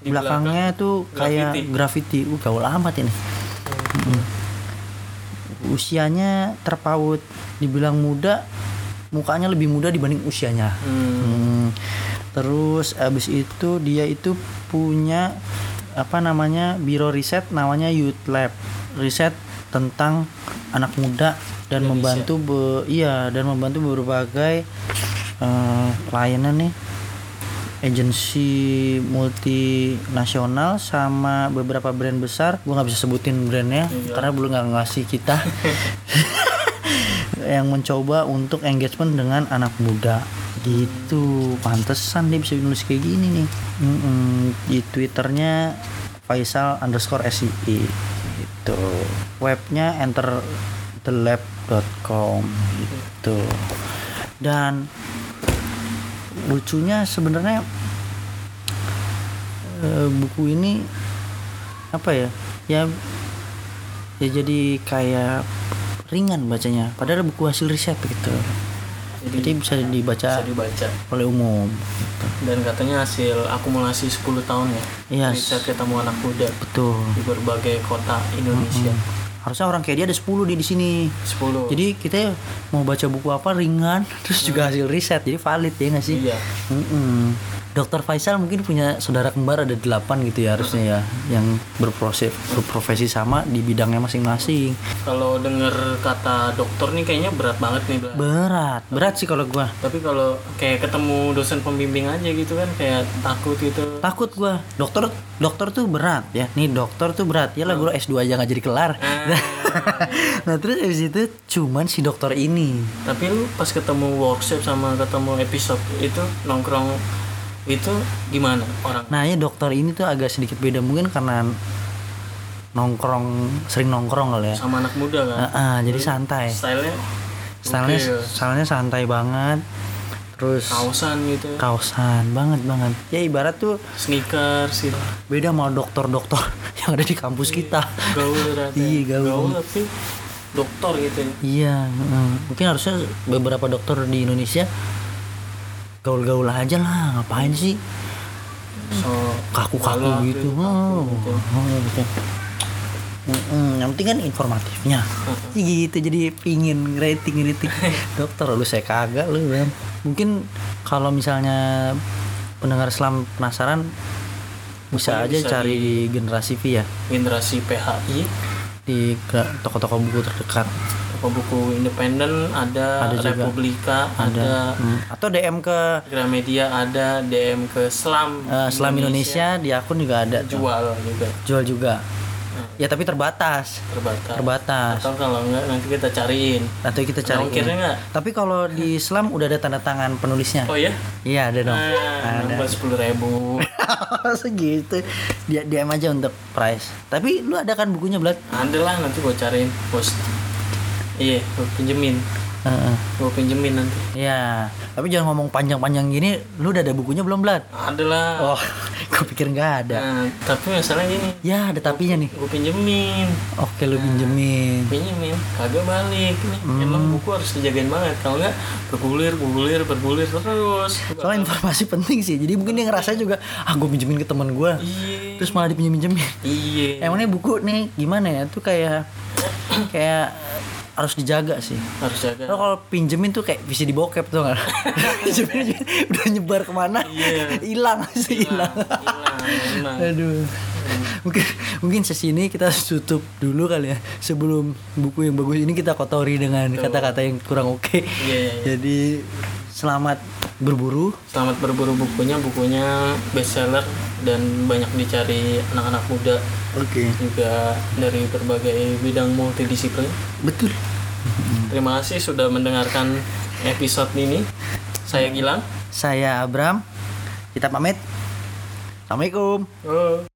Di 0.00 0.08
belakangnya 0.08 0.72
tuh 0.72 1.04
kayak 1.12 1.68
graffiti. 1.68 2.24
Uh, 2.24 2.40
gaul 2.40 2.64
amat 2.64 3.04
ini. 3.04 3.12
usianya 5.70 6.56
terpaut 6.64 7.20
dibilang 7.62 7.94
muda 7.94 8.42
mukanya 9.10 9.50
lebih 9.50 9.70
muda 9.70 9.90
dibanding 9.90 10.22
usianya 10.26 10.74
Hmm. 10.82 11.18
Hmm. 11.20 11.66
terus 12.30 12.94
abis 12.94 13.26
itu 13.26 13.82
dia 13.82 14.06
itu 14.06 14.38
punya 14.70 15.34
apa 16.00 16.18
namanya 16.18 16.74
biro 16.76 17.08
riset 17.08 17.44
namanya 17.50 17.88
Youth 17.88 18.24
Lab 18.26 18.50
riset 18.94 19.36
tentang 19.68 20.24
anak 20.70 20.96
muda 20.96 21.36
dan 21.66 21.82
Indonesia. 21.82 21.92
membantu 22.16 22.34
be- 22.38 22.84
iya 22.88 23.28
dan 23.28 23.44
membantu 23.44 23.78
berbagai 23.84 24.64
layanan 26.10 26.56
nih 26.58 26.72
agensi 27.80 28.50
multinasional 29.00 30.76
sama 30.76 31.48
beberapa 31.48 31.88
brand 31.90 32.18
besar 32.18 32.60
gua 32.60 32.76
nggak 32.76 32.88
bisa 32.88 32.98
sebutin 33.00 33.46
brandnya 33.46 33.88
Iya. 33.88 34.12
karena 34.12 34.30
belum 34.30 34.48
nggak 34.50 34.66
ngasih 34.70 35.04
kita 35.06 35.36
yang 37.50 37.66
mencoba 37.66 38.22
untuk 38.24 38.62
engagement 38.62 39.18
dengan 39.18 39.42
anak 39.50 39.74
muda. 39.82 40.22
Gitu. 40.62 41.56
Pantesan 41.60 42.30
dia 42.30 42.38
bisa 42.38 42.54
nulis 42.54 42.86
kayak 42.86 43.02
gini 43.02 43.26
nih. 43.42 43.48
Mm-mm. 43.80 44.54
di 44.68 44.78
twitternya 44.92 45.74
Faisal 46.30 46.78
underscore 46.78 47.26
SII 47.26 47.82
gitu. 48.38 48.78
Webnya 49.42 49.98
enter 49.98 50.38
thelab.com 51.02 52.46
gitu. 52.78 53.38
Dan 54.38 54.86
lucunya 56.46 57.02
sebenarnya 57.02 57.66
eh, 59.82 60.08
buku 60.08 60.54
ini 60.54 60.86
apa 61.90 62.10
ya? 62.14 62.28
Ya 62.70 62.86
ya 64.20 64.28
jadi 64.28 64.78
kayak 64.84 65.42
ringan 66.10 66.46
bacanya 66.46 66.90
padahal 66.94 67.22
buku 67.22 67.46
hasil 67.46 67.66
riset 67.66 67.96
gitu 68.00 68.34
Jadi, 69.20 69.36
jadi 69.36 69.50
bisa 69.54 69.74
dibaca 69.76 70.30
bisa 70.32 70.42
dibaca. 70.42 70.86
oleh 71.12 71.24
umum 71.24 71.68
gitu. 71.68 72.26
Dan 72.40 72.64
katanya 72.64 73.04
hasil 73.04 73.36
akumulasi 73.46 74.08
10 74.08 74.40
tahun 74.42 74.72
ya. 74.72 74.84
Iya. 75.12 75.28
Riset 75.30 75.60
ketemu 75.60 76.00
anak 76.00 76.16
muda 76.18 76.48
betul 76.56 76.96
di 77.12 77.20
berbagai 77.20 77.84
kota 77.84 78.16
Indonesia. 78.34 78.88
harusnya 79.40 79.66
orang 79.66 79.80
kayak 79.80 79.96
dia 79.96 80.06
ada 80.06 80.16
10 80.16 80.24
di 80.46 80.54
di 80.54 80.64
sini 80.64 80.90
10. 81.08 81.68
jadi 81.68 81.96
kita 81.96 82.32
mau 82.72 82.80
baca 82.80 83.06
buku 83.06 83.28
apa 83.28 83.52
ringan 83.52 84.04
terus 84.24 84.40
juga 84.40 84.68
hasil 84.68 84.84
riset 84.84 85.20
jadi 85.20 85.36
valid 85.36 85.74
ya 85.74 85.86
nggak 85.90 86.04
sih 86.04 86.16
iya. 86.18 86.36
Mm-mm. 86.68 87.32
Dokter 87.70 88.02
Faisal 88.02 88.42
mungkin 88.42 88.66
punya 88.66 88.98
saudara 88.98 89.30
kembar 89.30 89.62
ada 89.62 89.78
delapan 89.78 90.26
gitu 90.26 90.42
ya 90.42 90.58
harusnya 90.58 90.82
ya 90.82 90.98
yang 91.30 91.46
berprofesi 91.78 92.34
berprofesi 92.58 93.06
sama 93.06 93.46
di 93.46 93.62
bidangnya 93.62 94.02
masing-masing. 94.02 94.74
Kalau 95.06 95.38
denger 95.38 96.02
kata 96.02 96.58
dokter 96.58 96.90
nih 96.90 97.04
kayaknya 97.06 97.30
berat 97.30 97.62
banget 97.62 97.82
nih, 97.86 97.98
Bla. 98.02 98.12
berat 98.18 98.82
berat 98.90 99.14
sih 99.14 99.30
kalau 99.30 99.46
gua. 99.46 99.70
Tapi 99.78 100.02
kalau 100.02 100.34
kayak 100.58 100.82
ketemu 100.82 101.30
dosen 101.30 101.62
pembimbing 101.62 102.10
aja 102.10 102.26
gitu 102.26 102.58
kan 102.58 102.66
kayak 102.74 103.06
takut 103.22 103.54
gitu. 103.62 104.02
takut 104.02 104.30
gua. 104.34 104.58
Dokter 104.74 105.06
dokter 105.38 105.70
tuh 105.70 105.86
berat 105.86 106.26
ya. 106.34 106.50
Nih 106.58 106.66
dokter 106.66 107.14
tuh 107.14 107.22
berat. 107.22 107.54
Ya 107.54 107.70
lah 107.70 107.78
gua 107.78 107.94
S2 107.94 108.18
aja 108.18 108.34
nggak 108.34 108.50
jadi 108.50 108.62
kelar. 108.62 108.92
Nah 110.46 110.58
terus 110.58 110.82
abis 110.82 111.00
itu 111.06 111.30
cuman 111.46 111.86
si 111.86 112.02
dokter 112.02 112.34
ini. 112.34 112.82
Tapi 113.06 113.30
lu 113.30 113.46
pas 113.54 113.70
ketemu 113.70 114.18
workshop 114.18 114.66
sama 114.66 114.98
ketemu 114.98 115.38
episode 115.38 115.78
itu 116.02 116.22
nongkrong 116.42 116.90
itu 117.78 117.92
gimana 118.34 118.66
orang? 118.82 119.04
nah 119.12 119.22
ya 119.22 119.38
dokter 119.38 119.70
ini 119.70 119.94
tuh 119.94 120.08
agak 120.08 120.32
sedikit 120.32 120.58
beda 120.58 120.82
mungkin 120.82 121.06
karena 121.12 121.46
nongkrong 122.70 123.50
sering 123.66 123.90
nongkrong 123.90 124.30
kali 124.38 124.54
ya 124.54 124.56
Sama 124.62 124.78
anak 124.78 124.94
muda 124.94 125.26
kan? 125.26 125.36
Ah, 125.38 125.50
ah, 125.50 125.76
jadi 125.82 125.98
santai 125.98 126.46
Stylenya 126.54 126.94
stylenya 127.60 127.98
gokil. 127.98 128.18
stylenya 128.24 128.66
santai 128.66 129.02
banget 129.04 129.60
terus 130.40 130.72
kausan 130.72 131.20
gitu. 131.28 131.52
kaosan 131.60 132.32
banget 132.32 132.64
banget 132.64 132.96
ya 133.12 133.20
ibarat 133.20 133.60
tuh 133.60 133.76
Sneakers 133.92 134.88
gitu. 134.88 134.96
beda 135.28 135.52
sama 135.52 135.68
dokter-dokter 135.68 136.40
yang 136.80 136.96
ada 136.96 137.04
di 137.04 137.12
kampus 137.12 137.52
kita 137.52 137.84
Gaul. 138.16 138.56
Iya, 138.78 139.20
gaul. 139.20 139.52
tapi 139.52 139.84
dokter 140.50 140.92
gitu 140.96 141.18
ya. 141.20 141.32
iya 141.44 141.76
mm. 141.86 142.50
mungkin 142.50 142.64
harusnya 142.72 143.04
beberapa 143.28 143.68
dokter 143.68 144.02
di 144.08 144.24
Indonesia 144.24 144.64
gaul-gaul 146.00 146.48
aja 146.48 146.80
lah 146.80 147.20
ngapain 147.20 147.52
sih? 147.52 147.76
So 148.90 149.10
kaku-kaku 149.52 150.32
gitu. 150.32 150.48
oh, 150.56 151.04
gitu. 151.06 151.30
oh, 151.30 151.64
gitu. 151.86 152.02
Mm-mm, 153.30 153.78
yang 153.78 153.92
penting 153.94 154.08
kan 154.10 154.18
informatifnya. 154.24 155.00
Gitu 155.54 155.96
jadi 156.00 156.32
pingin 156.34 156.96
rating 156.98 157.44
rating 157.46 157.70
dokter 158.18 158.48
lu 158.50 158.64
saya 158.64 158.82
kagak 158.82 159.28
lu 159.30 159.44
Bram. 159.46 159.68
mungkin 160.02 160.42
kalau 160.82 161.12
misalnya 161.12 161.92
pendengar 162.58 162.88
Islam 162.88 163.28
penasaran 163.36 163.84
bisa 164.90 165.22
aja 165.22 165.36
bisa 165.36 165.48
cari 165.52 165.76
di- 165.76 166.08
generasi 166.10 166.58
V 166.58 166.62
ya. 166.80 166.84
Generasi 167.12 167.62
PHI 167.62 168.18
di 168.88 169.14
toko-toko 169.62 170.00
buku 170.02 170.24
terdekat 170.24 170.66
buku 171.22 171.76
independen 171.76 172.48
ada, 172.48 173.04
Ada 173.04 173.16
juga. 173.18 173.28
Republika 173.36 173.98
ada, 174.14 174.24
ada 174.32 174.50
Hmm. 174.72 174.98
atau 175.06 175.28
DM 175.28 175.60
ke 175.60 175.78
Gramedia 176.06 176.64
ada 176.70 177.20
DM 177.20 177.68
ke 177.68 177.92
Slam 177.92 178.46
eh, 178.46 178.68
Islam 178.68 178.92
Indonesia. 178.96 179.58
Di 179.58 179.68
akun 179.70 179.98
juga 179.98 180.24
ada 180.24 180.40
tuh. 180.40 180.56
jual 180.56 180.84
juga. 181.02 181.26
Jual 181.44 181.62
juga. 181.62 181.94
Ya 182.76 182.88
tapi 182.88 183.04
terbatas. 183.04 183.84
Terbatas. 183.90 184.34
Terbatas. 184.34 184.94
Atau 184.98 185.12
kalau 185.14 185.44
enggak 185.44 185.64
nanti 185.66 185.86
kita 185.86 186.08
cariin. 186.08 186.64
Nanti 186.80 187.04
kita 187.04 187.20
Ada 187.20 187.28
cari 187.30 187.40
ongkirnya 187.44 187.76
nggak? 187.76 187.96
tapi 188.10 188.30
kalau 188.30 188.64
di 188.66 188.96
Islam 188.96 189.28
udah 189.28 189.46
ada 189.46 189.58
tanda 189.58 189.76
tangan 189.78 190.16
penulisnya. 190.16 190.64
Oh 190.64 190.74
ya 190.74 190.88
iya 191.22 191.48
ada 191.48 191.60
dong. 191.62 191.76
Nah, 191.76 192.48
ada. 192.48 192.64
sepuluh 192.64 192.96
ribu. 192.96 193.60
Segitu. 194.40 195.04
Dia 195.44 195.62
DM 195.62 195.88
aja 195.88 196.08
untuk 196.08 196.32
price. 196.50 196.88
Tapi 197.06 197.40
lu 197.42 197.54
ada 197.54 197.72
kan 197.72 197.88
bukunya 197.88 198.16
Blad 198.16 198.40
ada 198.50 198.78
lah 198.78 198.96
nanti 198.98 199.18
gue 199.18 199.34
cariin. 199.34 199.68
Post 199.92 200.16
iya 201.20 201.38
gue 201.38 201.66
pinjemin 201.76 202.16
Heeh. 202.60 202.94
gue 203.16 203.30
pinjemin 203.32 203.72
nanti 203.74 203.96
Iya, 204.12 204.68
tapi 204.92 205.08
jangan 205.08 205.32
ngomong 205.32 205.48
panjang-panjang 205.48 206.12
gini. 206.12 206.36
Lu 206.60 206.68
udah 206.68 206.82
ada 206.82 206.92
bukunya 206.92 207.24
belum, 207.24 207.40
Blad? 207.40 207.64
ada 207.72 208.04
lah 208.04 208.52
Oh, 208.52 208.60
gue 209.10 209.24
pikir 209.26 209.48
nggak 209.48 209.72
ada. 209.80 209.96
nah, 209.96 210.28
tapi 210.44 210.76
masalahnya 210.76 211.08
gini 211.10 211.28
Ya, 211.40 211.72
ada 211.72 211.80
tapinya 211.80 212.20
nih. 212.20 212.28
gue 212.28 212.48
pinjemin 212.50 213.32
Oke, 213.56 213.88
lu 213.88 213.96
pinjemin. 213.96 214.84
pinjemin 214.84 215.32
kagak 215.56 215.84
balik 215.84 216.36
nih 216.36 216.60
Hmm. 216.60 216.84
emang 216.84 217.08
buku 217.10 217.32
harus 217.32 217.48
dijagain 217.50 217.88
banget 217.88 218.12
kalau 218.20 218.36
enggak 218.36 218.52
bergulir 218.92 219.32
bergulir 219.34 219.80
bergulir 219.82 220.28
terus 220.28 221.00
Soalnya 221.10 221.40
informasi 221.42 221.88
penting 221.88 222.20
sih. 222.20 222.36
Jadi 222.36 222.60
mungkin 222.60 222.76
dia 222.76 222.84
ngerasa 222.86 223.16
juga, 223.16 223.36
ah 223.58 223.72
gue 223.72 223.88
pinjemin 223.88 224.20
ke 224.20 224.28
teman 224.28 224.52
gue. 224.52 224.72
iya 224.78 225.40
Terus 225.40 225.56
malah 225.56 225.72
dipinjem-pinjemin. 225.72 226.20
iya 226.44 227.00
Emangnya 227.00 227.24
buku 227.26 227.56
nih 227.58 227.88
gimana 227.94 228.28
ya? 228.28 228.42
Tuh 228.44 228.60
kayak 228.60 229.08
kayak 229.88 230.28
harus 231.00 231.16
dijaga 231.16 231.56
sih. 231.64 231.80
harus 232.04 232.18
jaga 232.20 232.44
Lo 232.44 232.60
kalau 232.60 232.76
pinjemin 232.92 233.32
tuh 233.32 233.40
kayak 233.40 233.64
bisa 233.64 233.88
dibokep 233.88 234.28
tuh 234.28 234.44
nggak? 234.44 234.60
Pinjemin 235.24 235.72
udah 236.12 236.26
nyebar 236.28 236.60
ke 236.68 236.72
mana? 236.76 237.00
Iya. 237.08 237.56
Hilang 237.64 238.04
sih 238.12 238.44
hilang. 238.44 238.68
Aduh. 239.96 240.44
Mungkin 241.24 241.44
mungkin 241.80 242.00
sesi 242.04 242.32
ini 242.32 242.52
kita 242.52 242.68
tutup 242.68 243.24
dulu 243.40 243.68
kali 243.68 243.92
ya 243.92 243.98
sebelum 244.20 244.76
buku 244.96 245.28
yang 245.28 245.36
bagus 245.36 245.64
ini 245.64 245.72
kita 245.72 245.96
kotori 245.96 246.36
dengan 246.36 246.68
kata-kata 246.76 247.24
yang 247.24 247.40
kurang 247.40 247.72
oke. 247.72 248.00
Iya, 248.00 248.04
iya, 248.28 248.36
iya. 248.36 248.52
Jadi 248.64 248.98
selamat 249.80 250.20
berburu. 250.60 251.16
Selamat 251.32 251.56
berburu 251.56 251.96
bukunya, 251.96 252.36
bukunya 252.36 253.16
bestseller 253.32 253.80
dan 254.28 254.68
banyak 254.68 254.92
dicari 254.92 255.64
anak-anak 255.72 256.04
muda 256.12 256.36
Oke. 256.76 257.08
juga 257.16 257.72
dari 257.96 258.28
berbagai 258.28 259.00
bidang 259.00 259.32
multidisiplin. 259.32 260.04
Betul. 260.44 260.68
Terima 261.72 262.04
kasih 262.04 262.20
sudah 262.20 262.52
mendengarkan 262.52 263.16
episode 263.64 264.12
ini. 264.20 264.44
Saya 265.08 265.32
Gilang. 265.32 265.64
Saya 265.88 266.44
Abram. 266.44 266.84
Kita 267.56 267.72
pamit. 267.72 267.96
Assalamualaikum. 269.08 269.64
Oh. 269.88 270.29